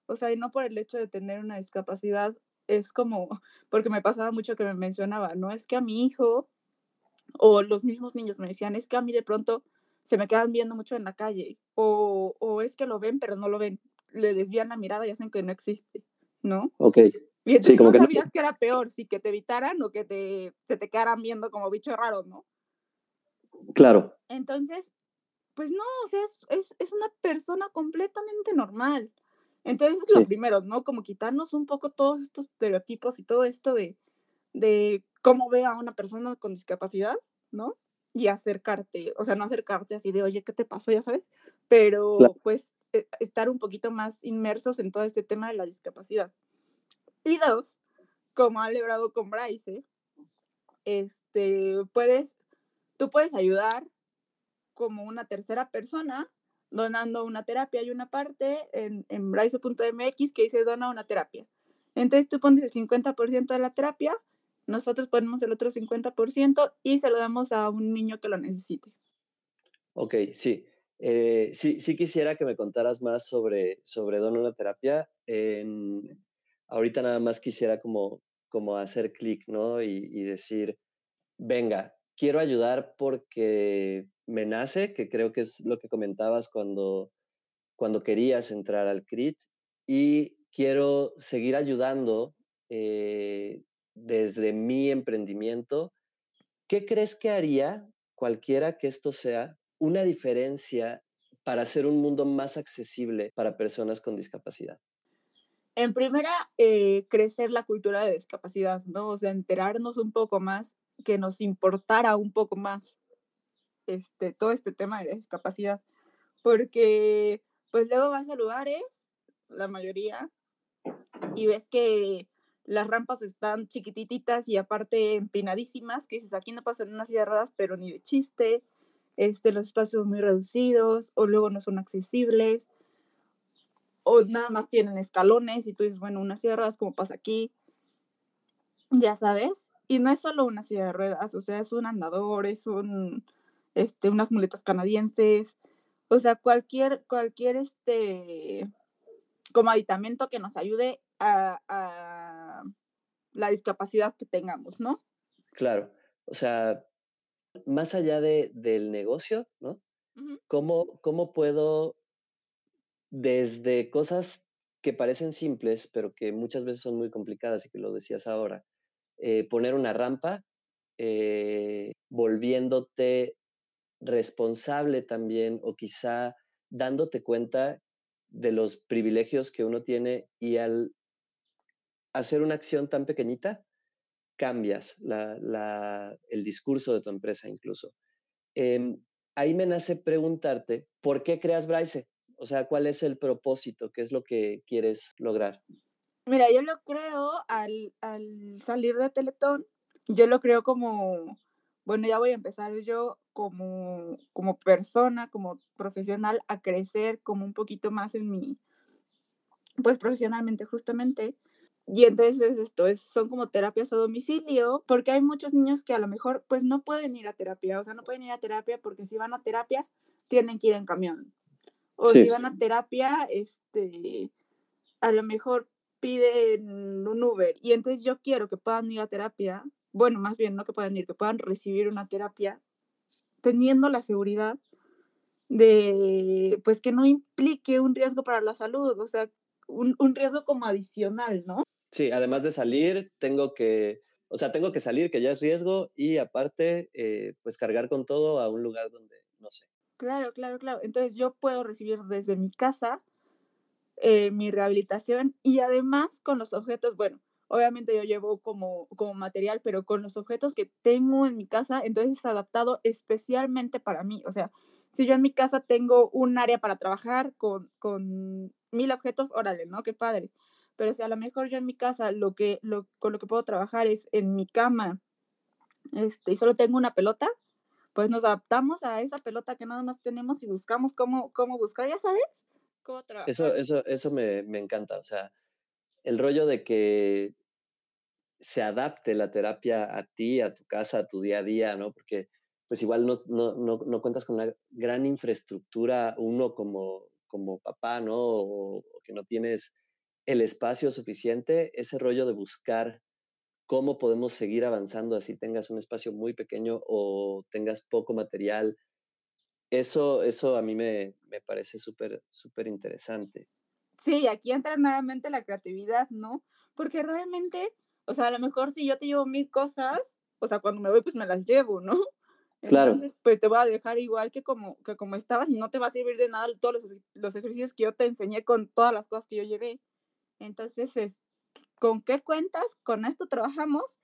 O 0.07 0.17
sea, 0.17 0.33
y 0.33 0.37
no 0.37 0.51
por 0.51 0.65
el 0.65 0.79
hecho 0.79 0.99
de 0.99 1.09
tener 1.09 1.41
una 1.41 1.57
discapacidad, 1.57 2.37
es 2.67 2.93
como, 2.93 3.29
porque 3.69 3.91
me 3.91 4.03
pasaba 4.03 4.33
mucho 4.33 4.57
que 4.57 4.65
me 4.65 4.75
mencionaba, 4.75 5.35
no 5.35 5.51
es 5.51 5.67
que 5.67 5.77
a 5.77 5.81
mi 5.81 6.05
hijo 6.05 6.49
o 7.39 7.63
los 7.63 7.85
mismos 7.85 8.15
niños 8.15 8.39
me 8.39 8.49
decían, 8.49 8.77
es 8.77 8.87
que 8.87 8.97
a 8.97 9.03
mí 9.03 9.13
de 9.13 9.23
pronto 9.23 9.63
se 9.99 10.17
me 10.17 10.29
quedan 10.29 10.53
viendo 10.53 10.75
mucho 10.75 10.97
en 10.97 11.05
la 11.05 11.15
calle, 11.15 11.59
o, 11.75 12.37
o 12.39 12.63
es 12.63 12.77
que 12.77 12.87
lo 12.87 12.99
ven, 12.99 13.19
pero 13.19 13.37
no 13.37 13.49
lo 13.49 13.59
ven, 13.59 13.81
le 14.13 14.35
desvían 14.35 14.69
la 14.69 14.77
mirada 14.77 15.07
y 15.07 15.11
hacen 15.11 15.31
que 15.31 15.43
no 15.43 15.53
existe, 15.53 16.05
¿no? 16.43 16.73
Ok. 16.79 16.99
Y 17.45 17.57
entonces 17.57 17.81
no 17.81 17.93
sabías 17.93 18.31
que 18.33 18.41
era 18.41 18.53
peor, 18.55 18.91
si 18.91 19.07
que 19.07 19.21
te 19.21 19.29
evitaran 19.29 19.81
o 19.83 19.91
que 19.91 20.05
te, 20.05 20.53
se 20.67 20.77
te 20.77 20.91
quedaran 20.91 21.23
viendo 21.23 21.51
como 21.51 21.71
bicho 21.71 21.95
raro, 21.95 22.25
¿no? 22.25 22.45
Claro. 23.75 24.17
Entonces, 24.29 24.93
pues 25.55 25.71
no, 25.71 25.85
o 26.05 26.09
sea, 26.09 26.21
es, 26.23 26.41
es, 26.49 26.75
es 26.79 26.93
una 26.93 27.07
persona 27.21 27.69
completamente 27.71 28.53
normal. 28.55 29.13
Entonces, 29.67 29.99
es 30.07 30.15
lo 30.15 30.25
primero, 30.25 30.61
¿no? 30.61 30.85
Como 30.85 31.03
quitarnos 31.03 31.53
un 31.53 31.67
poco 31.67 31.91
todos 31.91 32.23
estos 32.23 32.45
estereotipos 32.47 33.19
y 33.19 33.25
todo 33.25 33.43
esto 33.43 33.75
de, 33.75 33.97
de 34.53 35.05
cómo 35.23 35.49
ve 35.51 35.65
a 35.65 35.77
una 35.77 35.93
persona 35.97 36.37
con 36.37 36.55
discapacidad, 36.55 37.17
¿no? 37.51 37.77
Y 38.15 38.29
acercarte, 38.29 39.13
o 39.19 39.25
sea, 39.25 39.35
no 39.35 39.43
acercarte 39.43 39.97
así 39.97 40.13
de, 40.13 40.23
oye, 40.23 40.45
¿qué 40.45 40.53
te 40.53 40.65
pasó? 40.65 40.93
Ya 40.93 41.03
sabes, 41.03 41.25
pero 41.67 42.17
pues 42.45 42.69
e, 42.93 43.09
estar 43.19 43.51
un 43.51 43.59
poquito 43.59 43.91
más 43.91 44.19
inmersos 44.23 44.79
en 44.79 44.93
todo 44.93 45.03
este 45.03 45.25
tema 45.25 45.49
de 45.49 45.55
la 45.55 45.67
discapacidad. 45.67 46.33
Y 47.25 47.39
dos, 47.39 47.67
como 48.35 48.63
ha 48.63 48.71
logrado 48.71 49.13
con 49.13 49.31
Bryce, 49.31 49.85
este, 50.85 51.85
puedes, 51.93 52.37
tú 52.99 53.11
puedes 53.11 53.35
ayudar 53.35 53.85
como 54.75 55.03
una 55.03 55.25
tercera 55.25 55.71
persona 55.71 56.31
donando 56.71 57.25
una 57.25 57.45
terapia. 57.45 57.81
Hay 57.81 57.91
una 57.91 58.11
parte 58.11 58.69
en, 58.73 59.07
en 59.09 59.33
que 59.33 60.43
dice 60.43 60.65
dona 60.65 60.91
una 60.91 61.05
terapia. 61.05 61.47
Entonces 61.95 62.29
tú 62.29 62.41
pones 62.41 62.65
el 62.65 62.71
50% 62.71 63.47
de 63.47 63.59
la 63.59 63.73
terapia, 63.73 64.15
nosotros 64.67 65.09
ponemos 65.09 65.41
el 65.43 65.53
otro 65.53 65.71
50% 65.71 66.73
y 66.83 66.99
se 66.99 67.11
lo 67.11 67.19
damos 67.19 67.53
a 67.53 67.71
un 67.71 67.93
niño 67.95 68.21
que 68.21 68.29
lo 68.29 68.37
necesite. 68.37 68.93
Ok, 69.95 70.15
sí. 70.33 70.67
Eh, 70.99 71.51
sí, 71.55 71.81
sí 71.81 71.97
quisiera 71.97 72.37
que 72.37 72.45
me 72.45 72.57
contaras 72.57 73.03
más 73.03 73.27
sobre, 73.27 73.81
sobre 73.83 74.19
Dona 74.19 74.41
una 74.41 74.53
terapia. 74.53 75.09
En, 75.27 76.25
ahorita 76.69 77.03
nada 77.03 77.21
más 77.21 77.41
quisiera 77.41 77.81
como, 77.81 78.23
como 78.49 78.77
hacer 78.77 79.13
clic, 79.13 79.45
¿no? 79.47 79.83
Y, 79.83 80.23
decir, 80.25 80.79
venga, 81.39 81.96
quiero 82.17 82.41
ayudar 82.41 82.95
porque 82.99 84.07
me 84.27 84.47
nace, 84.47 84.93
que 84.93 85.09
creo 85.09 85.33
que 85.33 85.43
es 85.43 85.61
lo 85.61 85.79
que 85.79 85.89
comentabas 85.89 86.49
cuando, 86.49 87.13
cuando 87.77 88.03
querías 88.03 88.51
entrar 88.51 88.89
al 88.89 89.05
CRIT, 89.05 89.39
y 89.87 90.37
quiero 90.51 91.13
seguir 91.17 91.55
ayudando 91.55 92.35
eh, 92.69 93.63
desde 93.95 94.53
mi 94.53 94.91
emprendimiento. 94.91 95.93
¿Qué 96.67 96.85
crees 96.85 97.15
que 97.15 97.31
haría 97.31 97.89
cualquiera 98.15 98.77
que 98.77 98.89
esto 98.89 99.13
sea 99.13 99.57
una 99.79 100.03
diferencia 100.03 101.03
para 101.45 101.63
hacer 101.63 101.87
un 101.87 101.99
mundo 101.99 102.25
más 102.25 102.57
accesible 102.57 103.33
para 103.37 103.57
personas 103.57 104.01
con 104.01 104.17
discapacidad? 104.17 104.81
En 105.77 105.93
primera, 105.93 106.31
eh, 106.57 107.07
crecer 107.09 107.51
la 107.51 107.63
cultura 107.63 108.03
de 108.05 108.15
discapacidad, 108.15 108.83
¿no? 108.87 109.11
O 109.11 109.19
sea, 109.19 109.31
enterarnos 109.31 109.99
un 109.99 110.11
poco 110.11 110.41
más, 110.41 110.73
que 111.05 111.19
nos 111.19 111.41
importara 111.41 112.17
un 112.17 112.33
poco 112.33 112.57
más 112.57 112.97
este, 113.87 114.33
todo 114.33 114.53
este 114.53 114.73
tema 114.73 115.03
de 115.03 115.15
discapacidad. 115.15 115.81
Porque, 116.43 117.43
pues 117.71 117.89
luego 117.89 118.11
vas 118.11 118.29
a 118.29 118.37
lugares, 118.37 118.83
la 119.49 119.69
mayoría, 119.69 120.31
y 121.35 121.47
ves 121.47 121.69
que 121.69 122.29
las 122.65 122.87
rampas 122.89 123.23
están 123.23 123.69
chiquititas 123.69 124.49
y 124.49 124.57
aparte 124.57 125.15
empinadísimas, 125.15 126.07
que 126.07 126.17
dices, 126.17 126.35
aquí 126.35 126.53
no 126.53 126.63
pasan 126.63 126.93
unas 126.93 127.09
silla 127.09 127.21
de 127.21 127.27
ruedas, 127.27 127.53
pero 127.57 127.77
ni 127.77 127.93
de 127.93 128.01
chiste, 128.01 128.63
este, 129.17 129.53
los 129.53 129.67
espacios 129.67 130.05
muy 130.07 130.21
reducidos, 130.21 131.13
o 131.15 131.27
luego 131.27 131.51
no 131.51 131.61
son 131.61 131.79
accesibles, 131.79 132.69
o 134.03 134.23
nada 134.23 134.51
más 134.51 134.69
tienen 134.69 134.99
escalones 134.99 135.67
y 135.67 135.73
tú 135.73 135.85
dices, 135.85 135.99
bueno, 135.99 136.21
unas 136.21 136.41
silla 136.41 136.53
de 136.53 136.57
ruedas 136.57 136.77
como 136.77 136.95
pasa 136.95 137.15
aquí, 137.15 137.53
ya 138.91 139.17
sabes, 139.17 139.69
y 139.89 139.99
no 139.99 140.11
es 140.11 140.21
solo 140.21 140.45
una 140.45 140.63
silla 140.63 140.87
de 140.87 140.93
ruedas, 140.93 141.35
o 141.35 141.41
sea, 141.41 141.61
es 141.61 141.73
un 141.73 141.87
andador, 141.87 142.47
es 142.47 142.67
un, 142.67 143.25
este, 143.75 144.11
unas 144.11 144.33
muletas 144.33 144.61
canadienses, 144.61 145.57
o 146.09 146.19
sea, 146.21 146.37
cualquier, 146.37 147.05
cualquier, 147.09 147.57
este, 147.57 148.69
como 149.53 149.71
aditamento 149.71 150.29
que 150.29 150.39
nos 150.39 150.57
ayude 150.57 151.01
a, 151.19 151.61
a 151.69 152.63
la 153.33 153.51
discapacidad 153.51 154.15
que 154.17 154.27
tengamos, 154.27 154.81
¿no? 154.81 154.99
Claro, 155.53 155.93
o 156.27 156.35
sea, 156.35 156.85
más 157.65 157.95
allá 157.95 158.21
de, 158.21 158.51
del 158.55 158.91
negocio, 158.91 159.49
¿no? 159.61 159.81
¿Cómo, 160.47 160.99
¿Cómo 161.03 161.35
puedo, 161.35 161.95
desde 163.11 163.91
cosas 163.91 164.45
que 164.81 164.95
parecen 164.95 165.33
simples, 165.33 165.91
pero 165.93 166.15
que 166.15 166.33
muchas 166.33 166.65
veces 166.65 166.83
son 166.83 166.97
muy 166.97 167.11
complicadas 167.11 167.67
y 167.67 167.69
que 167.69 167.79
lo 167.79 167.93
decías 167.93 168.27
ahora, 168.27 168.65
eh, 169.19 169.49
poner 169.49 169.75
una 169.75 169.93
rampa, 169.93 170.45
eh, 170.99 171.93
volviéndote 172.09 173.37
responsable 174.01 175.03
también 175.03 175.61
o 175.63 175.75
quizá 175.75 176.35
dándote 176.71 177.23
cuenta 177.23 177.81
de 178.29 178.53
los 178.53 178.79
privilegios 178.79 179.51
que 179.51 179.65
uno 179.65 179.83
tiene 179.83 180.29
y 180.39 180.59
al 180.59 180.93
hacer 182.13 182.43
una 182.43 182.55
acción 182.55 182.89
tan 182.89 183.07
pequeñita, 183.07 183.65
cambias 184.37 184.97
el 186.29 186.45
discurso 186.45 186.95
de 186.95 187.01
tu 187.01 187.11
empresa 187.11 187.49
incluso. 187.49 187.93
Em, 188.55 189.03
ahí 189.35 189.55
me 189.55 189.67
nace 189.67 189.97
preguntarte, 189.97 190.87
¿por 191.01 191.23
qué 191.23 191.41
creas 191.41 191.67
Bryce? 191.67 192.09
O 192.37 192.47
sea, 192.47 192.67
¿cuál 192.67 192.87
es 192.87 193.03
el 193.03 193.19
propósito? 193.19 193.91
¿Qué 193.93 194.03
es 194.03 194.13
lo 194.13 194.23
que 194.23 194.63
quieres 194.67 195.15
lograr? 195.19 195.63
Mira, 196.27 196.51
yo 196.53 196.61
lo 196.61 196.81
creo 196.83 197.31
al, 197.47 197.95
al 198.01 198.61
salir 198.67 198.97
de 198.97 199.11
Teletón, 199.11 199.65
yo 200.09 200.27
lo 200.27 200.41
creo 200.41 200.65
como, 200.65 201.39
bueno, 201.85 202.09
ya 202.09 202.19
voy 202.19 202.31
a 202.31 202.35
empezar 202.35 202.77
yo 202.81 203.19
como, 203.33 204.17
como 204.33 204.59
persona, 204.59 205.29
como 205.29 205.57
profesional, 205.77 206.41
a 206.49 206.61
crecer 206.61 207.21
como 207.23 207.45
un 207.45 207.53
poquito 207.53 207.93
más 207.93 208.17
en 208.17 208.29
mi, 208.29 208.59
pues 209.83 209.99
profesionalmente 209.99 210.65
justamente. 210.65 211.37
Y 211.87 212.05
entonces 212.05 212.59
esto 212.59 212.89
es, 212.89 213.03
son 213.03 213.29
como 213.29 213.49
terapias 213.49 213.93
a 213.93 213.97
domicilio, 213.97 214.83
porque 214.89 215.13
hay 215.13 215.23
muchos 215.23 215.55
niños 215.55 215.85
que 215.85 215.95
a 215.95 216.01
lo 216.01 216.09
mejor 216.09 216.45
pues 216.49 216.65
no 216.65 216.83
pueden 216.83 217.15
ir 217.15 217.29
a 217.29 217.35
terapia, 217.35 217.79
o 217.79 217.85
sea, 217.85 217.95
no 217.95 218.03
pueden 218.03 218.25
ir 218.25 218.33
a 218.33 218.39
terapia 218.39 218.79
porque 218.79 219.07
si 219.07 219.17
van 219.17 219.33
a 219.33 219.45
terapia 219.45 219.87
tienen 220.27 220.59
que 220.59 220.67
ir 220.69 220.73
en 220.73 220.87
camión. 220.87 221.33
O 221.95 222.11
si 222.11 222.29
van 222.29 222.45
a 222.45 222.57
terapia, 222.59 223.29
este, 223.31 224.33
a 225.01 225.13
lo 225.13 225.23
mejor 225.23 225.69
piden 226.01 227.07
un 227.07 227.23
Uber 227.23 227.57
y 227.63 227.73
entonces 227.73 228.05
yo 228.05 228.21
quiero 228.21 228.49
que 228.49 228.57
puedan 228.57 228.91
ir 228.91 229.01
a 229.01 229.07
terapia, 229.07 229.65
bueno, 229.93 230.21
más 230.21 230.37
bien 230.37 230.57
no 230.57 230.65
que 230.65 230.73
puedan 230.73 230.97
ir, 230.97 231.07
que 231.07 231.15
puedan 231.15 231.39
recibir 231.39 231.89
una 231.89 232.09
terapia 232.09 232.61
teniendo 233.43 233.89
la 233.89 234.03
seguridad 234.03 234.59
de, 235.49 236.61
pues 236.65 236.81
que 236.81 236.93
no 236.93 237.07
implique 237.07 237.81
un 237.81 237.95
riesgo 237.95 238.25
para 238.25 238.41
la 238.41 238.55
salud, 238.55 238.99
o 238.99 239.07
sea, 239.09 239.31
un, 239.69 239.97
un 239.99 240.15
riesgo 240.15 240.45
como 240.45 240.67
adicional, 240.67 241.45
¿no? 241.47 241.65
Sí, 241.93 242.11
además 242.11 242.43
de 242.43 242.53
salir, 242.53 243.13
tengo 243.19 243.55
que, 243.55 244.03
o 244.29 244.39
sea, 244.39 244.53
tengo 244.53 244.73
que 244.73 244.81
salir, 244.81 245.11
que 245.11 245.21
ya 245.23 245.31
es 245.31 245.41
riesgo, 245.41 245.91
y 245.95 246.19
aparte, 246.19 246.91
eh, 246.95 247.35
pues 247.43 247.57
cargar 247.57 247.89
con 247.89 248.05
todo 248.07 248.41
a 248.41 248.49
un 248.49 248.63
lugar 248.63 248.91
donde, 248.91 249.17
no 249.39 249.51
sé. 249.51 249.67
Claro, 249.99 250.33
claro, 250.33 250.59
claro. 250.59 250.81
Entonces 250.83 251.17
yo 251.17 251.35
puedo 251.35 251.65
recibir 251.65 252.01
desde 252.05 252.37
mi 252.37 252.51
casa 252.51 253.03
eh, 253.99 254.31
mi 254.31 254.51
rehabilitación 254.51 255.37
y 255.43 255.61
además 255.61 256.21
con 256.21 256.39
los 256.39 256.53
objetos, 256.53 256.97
bueno, 256.97 257.21
obviamente 257.49 257.95
yo 257.97 258.03
llevo 258.03 258.39
como, 258.39 258.87
como 258.97 259.15
material, 259.15 259.61
pero 259.63 259.85
con 259.85 260.03
los 260.03 260.17
objetos 260.17 260.55
que 260.55 260.71
tengo 260.83 261.27
en 261.27 261.37
mi 261.37 261.47
casa, 261.47 261.81
entonces 261.85 262.19
es 262.19 262.25
adaptado 262.25 262.81
especialmente 262.85 263.81
para 263.81 264.03
mí. 264.05 264.23
O 264.27 264.33
sea, 264.33 264.51
si 264.93 265.07
yo 265.07 265.15
en 265.15 265.23
mi 265.23 265.33
casa 265.33 265.61
tengo 265.61 266.11
un 266.11 266.39
área 266.39 266.59
para 266.59 266.77
trabajar 266.77 267.35
con, 267.37 267.71
con 267.79 268.53
mil 268.73 268.93
objetos, 268.93 269.31
órale, 269.33 269.67
¿no? 269.67 269.83
Qué 269.83 269.95
padre 269.95 270.31
pero 270.77 270.93
si 270.93 271.03
a 271.03 271.09
lo 271.09 271.17
mejor 271.17 271.49
yo 271.49 271.59
en 271.59 271.67
mi 271.67 271.75
casa 271.75 272.13
lo 272.13 272.35
que, 272.35 272.59
lo, 272.63 272.87
con 272.99 273.13
lo 273.13 273.19
que 273.19 273.27
puedo 273.27 273.43
trabajar 273.45 273.87
es 273.87 274.09
en 274.13 274.35
mi 274.35 274.47
cama 274.47 275.01
este, 275.93 276.33
y 276.33 276.37
solo 276.37 276.55
tengo 276.57 276.77
una 276.77 276.95
pelota, 276.95 277.29
pues 277.93 278.11
nos 278.11 278.25
adaptamos 278.25 278.83
a 278.83 279.01
esa 279.01 279.19
pelota 279.19 279.57
que 279.57 279.67
nada 279.67 279.83
más 279.83 280.01
tenemos 280.03 280.43
y 280.43 280.47
buscamos 280.47 280.93
cómo, 280.93 281.33
cómo 281.33 281.59
buscar, 281.59 281.89
ya 281.89 281.99
sabes, 281.99 282.23
cómo. 282.87 283.25
Eso, 283.27 283.55
eso, 283.55 283.85
eso 283.87 284.11
me, 284.11 284.43
me 284.43 284.59
encanta. 284.59 284.99
O 284.99 285.03
sea, 285.03 285.33
el 286.05 286.19
rollo 286.19 286.47
de 286.47 286.63
que 286.63 287.35
se 288.41 288.63
adapte 288.63 289.15
la 289.15 289.31
terapia 289.31 289.97
a 289.97 290.05
ti, 290.05 290.41
a 290.41 290.55
tu 290.55 290.65
casa, 290.65 290.99
a 290.99 291.07
tu 291.07 291.21
día 291.21 291.39
a 291.39 291.43
día, 291.43 291.77
¿no? 291.77 291.93
Porque 291.93 292.29
pues 292.69 292.83
igual 292.83 293.07
no, 293.07 293.15
no, 293.29 293.55
no, 293.55 293.79
no 293.87 294.03
cuentas 294.03 294.25
con 294.25 294.37
una 294.37 294.53
gran 294.71 295.07
infraestructura, 295.07 296.15
uno 296.19 296.55
como, 296.55 297.05
como 297.27 297.59
papá, 297.61 298.01
¿no? 298.01 298.17
O, 298.17 298.79
o, 298.79 299.01
que 299.05 299.13
no 299.13 299.25
tienes 299.25 299.73
el 300.27 300.41
espacio 300.41 300.91
suficiente, 300.91 301.71
ese 301.81 301.99
rollo 301.99 302.27
de 302.27 302.33
buscar 302.33 303.01
cómo 303.67 303.99
podemos 303.99 304.33
seguir 304.33 304.65
avanzando 304.65 305.17
así 305.17 305.37
tengas 305.37 305.71
un 305.71 305.79
espacio 305.79 306.13
muy 306.13 306.35
pequeño 306.35 306.81
o 306.87 307.45
tengas 307.51 307.87
poco 307.87 308.15
material. 308.15 308.77
Eso, 309.71 310.23
eso 310.23 310.57
a 310.57 310.63
mí 310.63 310.75
me, 310.75 311.15
me 311.29 311.41
parece 311.41 311.79
súper, 311.79 312.23
súper 312.29 312.69
interesante. 312.69 313.49
Sí, 314.03 314.29
aquí 314.29 314.53
entra 314.53 314.77
nuevamente 314.77 315.31
la 315.31 315.45
creatividad, 315.45 316.09
¿no? 316.11 316.45
Porque 316.75 317.03
realmente, 317.03 317.75
o 318.05 318.15
sea, 318.15 318.29
a 318.29 318.31
lo 318.31 318.39
mejor 318.39 318.73
si 318.73 318.87
yo 318.87 318.99
te 318.99 319.07
llevo 319.07 319.27
mil 319.27 319.51
cosas, 319.51 320.19
o 320.39 320.47
sea, 320.47 320.61
cuando 320.61 320.81
me 320.81 320.91
voy, 320.91 321.03
pues 321.03 321.15
me 321.15 321.27
las 321.27 321.47
llevo, 321.47 321.81
¿no? 321.81 321.93
Claro. 322.63 322.93
Entonces, 322.93 323.17
pues 323.23 323.39
te 323.39 323.47
voy 323.49 323.59
a 323.59 323.67
dejar 323.67 323.99
igual 323.99 324.33
que 324.33 324.43
como, 324.43 324.77
que 324.83 324.97
como 324.97 325.15
estabas 325.15 325.49
y 325.49 325.57
no 325.57 325.71
te 325.71 325.79
va 325.79 325.87
a 325.87 325.91
servir 325.93 326.17
de 326.17 326.29
nada 326.29 326.49
todos 326.59 326.75
los, 326.75 326.87
los 327.13 327.37
ejercicios 327.37 327.75
que 327.75 327.85
yo 327.85 327.93
te 327.93 328.07
enseñé 328.07 328.45
con 328.45 328.69
todas 328.69 328.93
las 328.93 329.07
cosas 329.07 329.27
que 329.29 329.37
yo 329.37 329.45
llevé. 329.45 329.79
Entonces, 330.41 330.97
es, 330.97 331.21
¿con 331.79 332.01
qué 332.01 332.23
cuentas? 332.23 332.65
Con 332.83 333.05
esto 333.05 333.27
trabajamos 333.27 334.01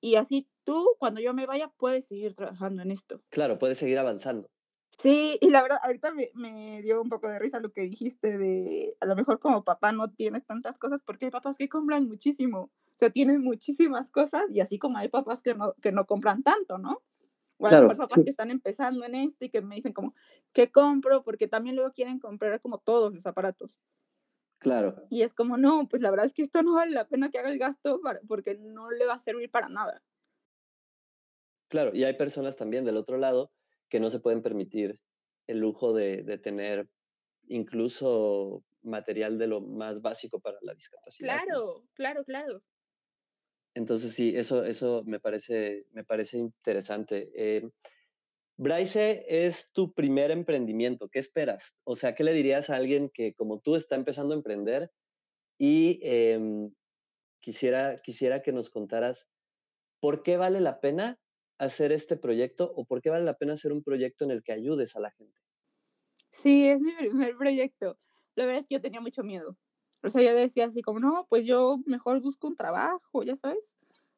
y 0.00 0.16
así 0.16 0.48
tú, 0.64 0.94
cuando 0.98 1.20
yo 1.20 1.34
me 1.34 1.46
vaya, 1.46 1.72
puedes 1.78 2.06
seguir 2.06 2.34
trabajando 2.34 2.82
en 2.82 2.90
esto. 2.90 3.22
Claro, 3.30 3.58
puedes 3.58 3.78
seguir 3.78 3.98
avanzando. 3.98 4.50
Sí, 4.98 5.38
y 5.42 5.50
la 5.50 5.62
verdad, 5.62 5.78
ahorita 5.82 6.10
me, 6.10 6.30
me, 6.34 6.80
dio 6.80 7.02
un 7.02 7.10
poco 7.10 7.28
de 7.28 7.38
risa 7.38 7.60
lo 7.60 7.70
que 7.70 7.82
dijiste 7.82 8.38
de, 8.38 8.96
a 9.00 9.06
lo 9.06 9.14
mejor 9.14 9.38
como 9.38 9.62
papá 9.62 9.92
no 9.92 10.10
tienes 10.10 10.46
tantas 10.46 10.78
cosas, 10.78 11.02
porque 11.02 11.26
hay 11.26 11.30
papás 11.30 11.58
que 11.58 11.68
compran 11.68 12.08
muchísimo, 12.08 12.60
o 12.60 12.98
sea, 12.98 13.10
tienen 13.10 13.42
muchísimas 13.42 14.10
cosas, 14.10 14.44
y 14.50 14.60
así 14.60 14.78
como 14.78 14.96
hay 14.96 15.08
papás 15.08 15.42
que 15.42 15.54
no, 15.54 15.74
que 15.82 15.92
no 15.92 16.06
compran 16.06 16.42
tanto, 16.42 16.78
¿no? 16.78 17.02
O 17.58 17.68
claro, 17.68 17.90
hay 17.90 17.96
papás 17.96 18.18
sí. 18.18 18.24
que 18.24 18.30
están 18.30 18.50
empezando 18.50 19.04
en 19.04 19.14
esto 19.14 19.44
y 19.44 19.50
que 19.50 19.60
me 19.60 19.76
dicen 19.76 19.92
como, 19.92 20.14
¿qué 20.52 20.70
compro? 20.70 21.22
Porque 21.22 21.46
también 21.46 21.76
luego 21.76 21.92
quieren 21.92 22.18
comprar 22.18 22.60
como 22.60 22.78
todos 22.78 23.12
los 23.14 23.26
aparatos. 23.26 23.78
Claro. 24.58 25.06
Y 25.10 25.22
es 25.22 25.34
como, 25.34 25.58
no, 25.58 25.86
pues 25.88 26.00
la 26.00 26.10
verdad 26.10 26.26
es 26.26 26.32
que 26.32 26.42
esto 26.42 26.62
no 26.62 26.74
vale 26.74 26.92
la 26.92 27.06
pena 27.06 27.30
que 27.30 27.38
haga 27.38 27.50
el 27.50 27.58
gasto 27.58 28.00
para, 28.00 28.20
porque 28.26 28.54
no 28.54 28.90
le 28.90 29.04
va 29.04 29.14
a 29.14 29.20
servir 29.20 29.50
para 29.50 29.68
nada. 29.68 30.02
Claro, 31.68 31.90
y 31.94 32.04
hay 32.04 32.14
personas 32.14 32.56
también 32.56 32.84
del 32.84 32.96
otro 32.96 33.18
lado 33.18 33.50
que 33.88 34.00
no 34.00 34.10
se 34.10 34.20
pueden 34.20 34.42
permitir 34.42 35.00
el 35.46 35.58
lujo 35.58 35.92
de, 35.92 36.22
de 36.22 36.38
tener 36.38 36.88
incluso 37.48 38.64
material 38.82 39.38
de 39.38 39.46
lo 39.46 39.60
más 39.60 40.00
básico 40.00 40.40
para 40.40 40.58
la 40.62 40.74
discapacidad. 40.74 41.34
Claro, 41.34 41.82
¿no? 41.82 41.88
claro, 41.94 42.24
claro. 42.24 42.62
Entonces 43.74 44.14
sí, 44.14 44.32
eso, 44.34 44.64
eso 44.64 45.02
me, 45.04 45.20
parece, 45.20 45.86
me 45.92 46.02
parece 46.02 46.38
interesante. 46.38 47.30
Eh, 47.34 47.68
Bryce 48.56 49.26
es 49.28 49.70
tu 49.72 49.92
primer 49.92 50.30
emprendimiento. 50.30 51.10
¿Qué 51.10 51.18
esperas? 51.18 51.74
O 51.84 51.94
sea, 51.94 52.14
¿qué 52.14 52.24
le 52.24 52.32
dirías 52.32 52.70
a 52.70 52.76
alguien 52.76 53.10
que 53.12 53.34
como 53.34 53.60
tú 53.60 53.76
está 53.76 53.94
empezando 53.96 54.32
a 54.32 54.38
emprender 54.38 54.90
y 55.58 56.00
eh, 56.02 56.40
quisiera, 57.40 58.00
quisiera 58.02 58.40
que 58.40 58.52
nos 58.52 58.70
contaras 58.70 59.26
por 60.00 60.22
qué 60.22 60.38
vale 60.38 60.60
la 60.60 60.80
pena 60.80 61.18
hacer 61.58 61.92
este 61.92 62.16
proyecto 62.16 62.72
o 62.76 62.84
por 62.84 63.00
qué 63.00 63.10
vale 63.10 63.24
la 63.24 63.36
pena 63.36 63.54
hacer 63.54 63.72
un 63.72 63.82
proyecto 63.82 64.24
en 64.24 64.30
el 64.30 64.42
que 64.42 64.52
ayudes 64.52 64.96
a 64.96 65.00
la 65.00 65.10
gente? 65.10 65.40
Sí, 66.42 66.68
es 66.68 66.80
mi 66.80 66.92
primer 66.92 67.36
proyecto. 67.36 67.98
La 68.34 68.44
verdad 68.44 68.60
es 68.60 68.66
que 68.66 68.74
yo 68.74 68.80
tenía 68.80 69.00
mucho 69.00 69.22
miedo. 69.22 69.56
O 70.02 70.10
sea, 70.10 70.22
yo 70.22 70.34
decía 70.34 70.66
así 70.66 70.82
como, 70.82 71.00
no, 71.00 71.26
pues 71.28 71.44
yo 71.46 71.78
mejor 71.86 72.20
busco 72.20 72.46
un 72.46 72.56
trabajo, 72.56 73.22
ya 73.22 73.36
sabes. 73.36 73.74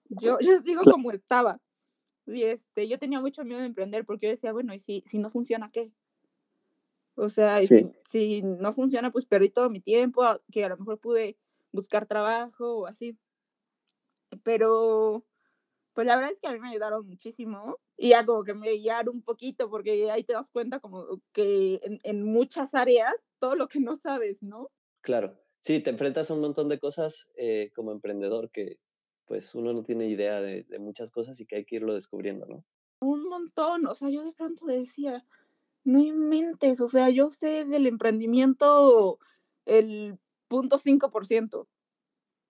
Yo, 0.09 0.39
yo 0.41 0.59
sigo 0.61 0.83
como 0.83 1.13
estaba. 1.13 1.61
Y 2.27 2.43
este, 2.43 2.89
yo 2.89 2.99
tenía 2.99 3.21
mucho 3.21 3.45
miedo 3.45 3.61
de 3.61 3.67
emprender 3.67 4.05
porque 4.05 4.27
yo 4.27 4.31
decía, 4.33 4.53
bueno, 4.53 4.75
¿y 4.75 4.81
si, 4.81 5.03
si 5.09 5.19
no 5.19 5.31
funciona 5.31 5.71
qué? 5.73 5.93
O 7.15 7.29
sea, 7.31 7.63
sí. 7.63 7.67
si, 7.69 7.93
si, 8.11 8.43
no 8.43 8.73
funciona, 8.73 9.11
pues 9.11 9.25
perdí 9.25 9.49
todo 9.49 9.71
mi 9.71 9.81
tiempo, 9.81 10.23
que 10.53 10.65
a 10.65 10.69
lo 10.69 10.77
mejor 10.77 10.99
pude 10.99 11.39
buscar 11.73 12.07
trabajo 12.07 12.81
o 12.81 12.87
así. 12.87 13.17
Pero, 14.43 15.25
pues 15.99 16.07
la 16.07 16.15
verdad 16.15 16.31
es 16.31 16.39
que 16.39 16.47
a 16.47 16.53
mí 16.53 16.61
me 16.61 16.69
ayudaron 16.69 17.09
muchísimo 17.09 17.81
y 17.97 18.11
ya 18.11 18.25
como 18.25 18.45
que 18.45 18.55
me 18.55 18.71
guiaron 18.71 19.17
un 19.17 19.23
poquito 19.23 19.69
porque 19.69 20.09
ahí 20.13 20.23
te 20.23 20.33
das 20.33 20.49
cuenta 20.49 20.79
como 20.79 21.21
que 21.33 21.81
en, 21.83 21.99
en 22.05 22.23
muchas 22.23 22.77
áreas 22.77 23.13
todo 23.41 23.57
lo 23.57 23.67
que 23.67 23.81
no 23.81 23.97
sabes, 23.97 24.41
¿no? 24.41 24.71
Claro, 25.01 25.37
sí, 25.59 25.81
te 25.81 25.91
enfrentas 25.91 26.31
a 26.31 26.35
un 26.35 26.41
montón 26.43 26.69
de 26.69 26.79
cosas 26.79 27.33
eh, 27.35 27.73
como 27.75 27.91
emprendedor 27.91 28.49
que 28.53 28.79
pues 29.27 29.57
uno 29.57 29.73
no 29.73 29.83
tiene 29.83 30.07
idea 30.07 30.41
de, 30.41 30.63
de, 30.63 30.79
muchas 30.79 31.11
cosas 31.11 31.41
y 31.41 31.47
que 31.47 31.57
hay 31.57 31.65
que 31.65 31.75
irlo 31.75 31.97
descubriendo, 31.97 32.47
¿no? 32.47 32.65
Un 33.01 33.29
montón, 33.29 33.85
o 33.89 33.95
sea, 33.97 34.09
yo 34.09 34.25
de 34.25 34.33
pronto 34.33 34.67
decía, 34.67 35.25
no 35.83 35.99
inventes, 35.99 36.81
o 36.81 36.87
sea, 36.87 37.11
yo 37.11 37.33
sé 37.33 37.65
del 37.65 37.89
emprendimiento 37.89 39.19
el 39.67 40.17
punto 40.47 40.79
cinco 40.79 41.11
por 41.11 41.27
ciento. 41.27 41.67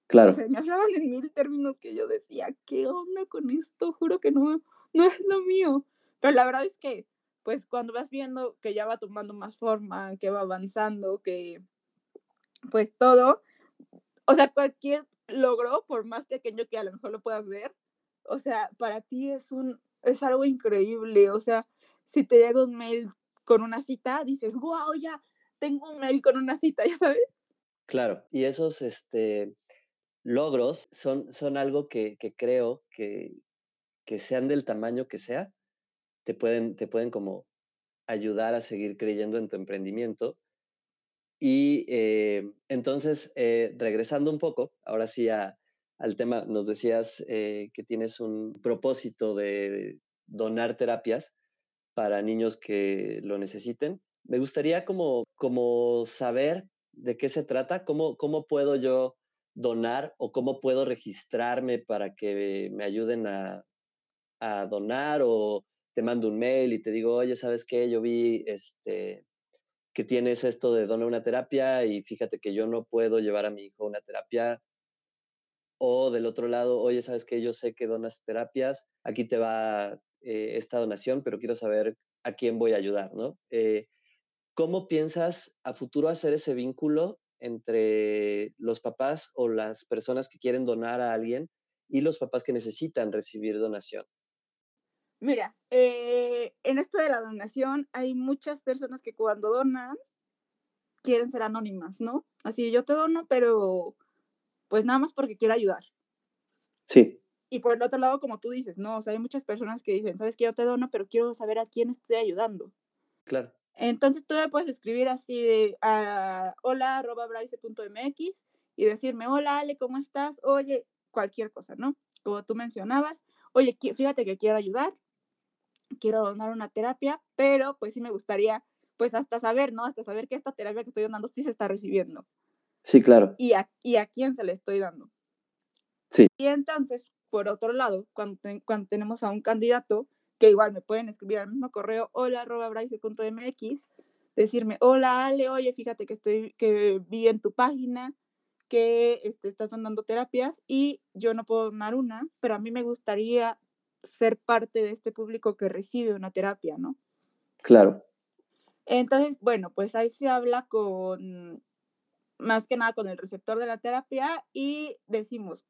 Claro. 0.08 0.32
O 0.32 0.34
sea, 0.34 0.48
me 0.48 0.58
hablaban 0.58 0.88
en 0.94 1.10
mil 1.10 1.30
términos 1.30 1.76
que 1.78 1.94
yo 1.94 2.08
decía, 2.08 2.48
¿qué 2.64 2.86
onda 2.86 3.26
con 3.26 3.50
esto? 3.50 3.92
Juro 3.92 4.18
que 4.20 4.32
no, 4.32 4.62
no 4.92 5.04
es 5.04 5.20
lo 5.28 5.42
mío. 5.42 5.84
Pero 6.20 6.34
la 6.34 6.46
verdad 6.46 6.64
es 6.64 6.78
que, 6.78 7.06
pues 7.42 7.66
cuando 7.66 7.92
vas 7.92 8.10
viendo 8.10 8.56
que 8.60 8.74
ya 8.74 8.86
va 8.86 8.96
tomando 8.96 9.34
más 9.34 9.56
forma, 9.56 10.16
que 10.16 10.30
va 10.30 10.40
avanzando, 10.40 11.22
que 11.22 11.62
pues 12.70 12.90
todo, 12.98 13.42
o 14.24 14.34
sea, 14.34 14.48
cualquier 14.48 15.06
logro, 15.28 15.84
por 15.86 16.04
más 16.04 16.26
pequeño 16.26 16.66
que 16.66 16.78
a 16.78 16.84
lo 16.84 16.92
mejor 16.92 17.12
lo 17.12 17.20
puedas 17.20 17.46
ver, 17.46 17.74
o 18.24 18.38
sea, 18.38 18.70
para 18.78 19.00
ti 19.00 19.30
es 19.30 19.50
un, 19.52 19.80
es 20.02 20.22
algo 20.22 20.44
increíble, 20.44 21.30
o 21.30 21.40
sea, 21.40 21.66
si 22.06 22.24
te 22.24 22.38
llega 22.38 22.64
un 22.64 22.74
mail 22.74 23.12
con 23.44 23.62
una 23.62 23.82
cita, 23.82 24.24
dices, 24.24 24.54
wow, 24.54 24.94
ya 24.98 25.22
tengo 25.58 25.90
un 25.90 26.00
mail 26.00 26.20
con 26.22 26.36
una 26.36 26.56
cita, 26.56 26.84
ya 26.86 26.96
sabes. 26.96 27.22
Claro, 27.86 28.24
y 28.30 28.44
esos 28.44 28.82
este, 28.82 29.54
logros 30.28 30.88
son, 30.92 31.32
son 31.32 31.56
algo 31.56 31.88
que, 31.88 32.18
creo 32.36 32.82
que, 32.90 33.32
que 34.04 34.18
sean 34.18 34.48
del 34.48 34.64
tamaño 34.64 35.08
que 35.08 35.18
sea, 35.18 35.52
te 36.24 36.34
pueden, 36.34 36.76
te 36.76 36.86
pueden 36.86 37.10
como 37.10 37.46
ayudar 38.06 38.54
a 38.54 38.60
seguir 38.60 38.96
creyendo 38.96 39.38
en 39.38 39.48
tu 39.48 39.56
emprendimiento 39.56 40.36
y 41.40 41.86
eh, 41.88 42.50
entonces, 42.68 43.32
eh, 43.36 43.74
regresando 43.78 44.30
un 44.30 44.38
poco, 44.38 44.72
ahora 44.84 45.06
sí 45.06 45.28
a, 45.28 45.56
al 45.98 46.16
tema, 46.16 46.44
nos 46.44 46.66
decías 46.66 47.24
eh, 47.28 47.70
que 47.72 47.84
tienes 47.84 48.20
un 48.20 48.60
propósito 48.60 49.34
de 49.34 49.98
donar 50.26 50.76
terapias 50.76 51.34
para 51.94 52.22
niños 52.22 52.56
que 52.56 53.20
lo 53.22 53.38
necesiten. 53.38 54.00
Me 54.24 54.38
gustaría 54.38 54.84
como, 54.84 55.24
como 55.36 56.04
saber 56.06 56.64
de 56.92 57.16
qué 57.16 57.28
se 57.28 57.44
trata, 57.44 57.84
cómo, 57.84 58.16
cómo 58.16 58.46
puedo 58.46 58.76
yo 58.76 59.16
donar 59.58 60.14
o 60.18 60.30
cómo 60.30 60.60
puedo 60.60 60.84
registrarme 60.84 61.80
para 61.80 62.14
que 62.14 62.70
me 62.72 62.84
ayuden 62.84 63.26
a, 63.26 63.64
a 64.40 64.66
donar 64.66 65.20
o 65.24 65.64
te 65.94 66.02
mando 66.02 66.28
un 66.28 66.38
mail 66.38 66.72
y 66.72 66.80
te 66.80 66.92
digo, 66.92 67.16
oye, 67.16 67.34
¿sabes 67.34 67.66
qué? 67.66 67.90
Yo 67.90 68.00
vi 68.00 68.44
este, 68.46 69.26
que 69.92 70.04
tienes 70.04 70.44
esto 70.44 70.72
de 70.72 70.86
donar 70.86 71.08
una 71.08 71.24
terapia 71.24 71.84
y 71.84 72.02
fíjate 72.02 72.38
que 72.38 72.54
yo 72.54 72.68
no 72.68 72.84
puedo 72.84 73.18
llevar 73.18 73.46
a 73.46 73.50
mi 73.50 73.64
hijo 73.64 73.84
una 73.84 74.00
terapia. 74.00 74.62
O 75.80 76.12
del 76.12 76.26
otro 76.26 76.46
lado, 76.46 76.80
oye, 76.80 77.02
sabes 77.02 77.24
que 77.24 77.42
yo 77.42 77.52
sé 77.52 77.74
que 77.74 77.88
donas 77.88 78.22
terapias, 78.24 78.88
aquí 79.02 79.24
te 79.24 79.38
va 79.38 80.00
eh, 80.20 80.56
esta 80.56 80.78
donación, 80.78 81.22
pero 81.24 81.38
quiero 81.38 81.56
saber 81.56 81.96
a 82.22 82.32
quién 82.32 82.58
voy 82.58 82.72
a 82.74 82.76
ayudar, 82.76 83.12
¿no? 83.14 83.38
Eh, 83.50 83.86
¿Cómo 84.54 84.86
piensas 84.86 85.56
a 85.64 85.74
futuro 85.74 86.08
hacer 86.08 86.32
ese 86.32 86.54
vínculo 86.54 87.18
entre 87.40 88.54
los 88.58 88.80
papás 88.80 89.30
o 89.34 89.48
las 89.48 89.84
personas 89.84 90.28
que 90.28 90.38
quieren 90.38 90.64
donar 90.64 91.00
a 91.00 91.12
alguien 91.12 91.50
y 91.88 92.00
los 92.02 92.18
papás 92.18 92.44
que 92.44 92.52
necesitan 92.52 93.12
recibir 93.12 93.58
donación? 93.58 94.06
Mira, 95.20 95.56
eh, 95.70 96.54
en 96.62 96.78
esto 96.78 96.98
de 96.98 97.08
la 97.08 97.20
donación 97.20 97.88
hay 97.92 98.14
muchas 98.14 98.60
personas 98.60 99.02
que 99.02 99.14
cuando 99.14 99.50
donan 99.50 99.96
quieren 101.02 101.30
ser 101.30 101.42
anónimas, 101.42 102.00
¿no? 102.00 102.24
Así 102.44 102.70
yo 102.70 102.84
te 102.84 102.92
dono, 102.92 103.26
pero 103.28 103.96
pues 104.68 104.84
nada 104.84 104.98
más 105.00 105.12
porque 105.14 105.36
quiero 105.36 105.54
ayudar. 105.54 105.84
Sí. 106.88 107.20
Y 107.50 107.60
por 107.60 107.76
el 107.76 107.82
otro 107.82 107.98
lado, 107.98 108.20
como 108.20 108.40
tú 108.40 108.48
dices, 108.50 108.78
¿no? 108.78 108.96
O 108.96 109.02
sea, 109.02 109.12
hay 109.12 109.18
muchas 109.18 109.44
personas 109.44 109.82
que 109.82 109.92
dicen, 109.92 110.16
sabes 110.16 110.34
que 110.36 110.44
yo 110.44 110.54
te 110.54 110.64
dono, 110.64 110.88
pero 110.90 111.06
quiero 111.06 111.34
saber 111.34 111.58
a 111.58 111.66
quién 111.66 111.90
estoy 111.90 112.16
ayudando. 112.16 112.72
Claro. 113.24 113.52
Entonces 113.80 114.26
tú 114.26 114.34
me 114.34 114.48
puedes 114.48 114.68
escribir 114.68 115.08
así 115.08 115.40
de 115.40 115.78
a 115.80 116.54
hola 116.62 117.04
mx 117.04 118.44
y 118.74 118.84
decirme, 118.84 119.28
hola 119.28 119.60
Ale, 119.60 119.78
¿cómo 119.78 119.98
estás? 119.98 120.40
Oye, 120.42 120.84
cualquier 121.12 121.52
cosa, 121.52 121.76
¿no? 121.76 121.96
Como 122.24 122.44
tú 122.44 122.56
mencionabas, 122.56 123.14
oye, 123.52 123.78
fíjate 123.94 124.24
que 124.24 124.36
quiero 124.36 124.56
ayudar, 124.56 124.96
quiero 126.00 126.24
donar 126.24 126.50
una 126.50 126.68
terapia, 126.68 127.22
pero 127.36 127.76
pues 127.78 127.94
sí 127.94 128.00
me 128.00 128.10
gustaría, 128.10 128.64
pues 128.96 129.14
hasta 129.14 129.38
saber, 129.38 129.72
¿no? 129.72 129.84
Hasta 129.84 130.02
saber 130.02 130.26
que 130.26 130.34
esta 130.34 130.50
terapia 130.50 130.82
que 130.82 130.90
estoy 130.90 131.04
donando 131.04 131.28
sí 131.28 131.44
se 131.44 131.50
está 131.50 131.68
recibiendo. 131.68 132.26
Sí, 132.82 133.00
claro. 133.00 133.36
Y 133.38 133.52
a, 133.52 133.70
y 133.84 133.94
a 133.96 134.06
quién 134.06 134.34
se 134.34 134.42
le 134.42 134.52
estoy 134.52 134.80
dando. 134.80 135.12
Sí. 136.10 136.26
Y 136.36 136.46
entonces, 136.46 137.04
por 137.30 137.48
otro 137.48 137.72
lado, 137.72 138.08
cuando, 138.12 138.40
cuando 138.64 138.88
tenemos 138.88 139.22
a 139.22 139.30
un 139.30 139.40
candidato, 139.40 140.08
que 140.38 140.50
igual 140.50 140.72
me 140.72 140.80
pueden 140.80 141.08
escribir 141.08 141.38
al 141.38 141.48
mismo 141.48 141.70
correo, 141.70 142.10
hola, 142.12 142.42
arroba 142.42 142.70
mx, 142.70 143.86
decirme, 144.36 144.76
hola, 144.80 145.26
Ale, 145.26 145.48
oye, 145.48 145.72
fíjate 145.72 146.06
que 146.06 146.14
estoy, 146.14 146.54
que 146.56 147.00
vi 147.08 147.28
en 147.28 147.40
tu 147.40 147.52
página 147.52 148.14
que 148.68 149.20
este, 149.24 149.48
estás 149.48 149.70
donando 149.70 150.02
terapias 150.02 150.62
y 150.68 151.00
yo 151.14 151.34
no 151.34 151.44
puedo 151.44 151.64
donar 151.70 151.94
una, 151.94 152.26
pero 152.40 152.54
a 152.54 152.58
mí 152.58 152.70
me 152.70 152.82
gustaría 152.82 153.58
ser 154.04 154.36
parte 154.36 154.82
de 154.82 154.90
este 154.90 155.10
público 155.10 155.56
que 155.56 155.68
recibe 155.68 156.14
una 156.14 156.30
terapia, 156.30 156.76
¿no? 156.78 156.96
Claro. 157.62 158.04
Entonces, 158.86 159.36
bueno, 159.40 159.70
pues 159.70 159.94
ahí 159.94 160.08
se 160.08 160.28
habla 160.28 160.66
con, 160.66 161.62
más 162.38 162.66
que 162.68 162.76
nada 162.76 162.92
con 162.92 163.08
el 163.08 163.18
receptor 163.18 163.58
de 163.58 163.66
la 163.66 163.78
terapia 163.78 164.46
y 164.52 164.96
decimos, 165.06 165.64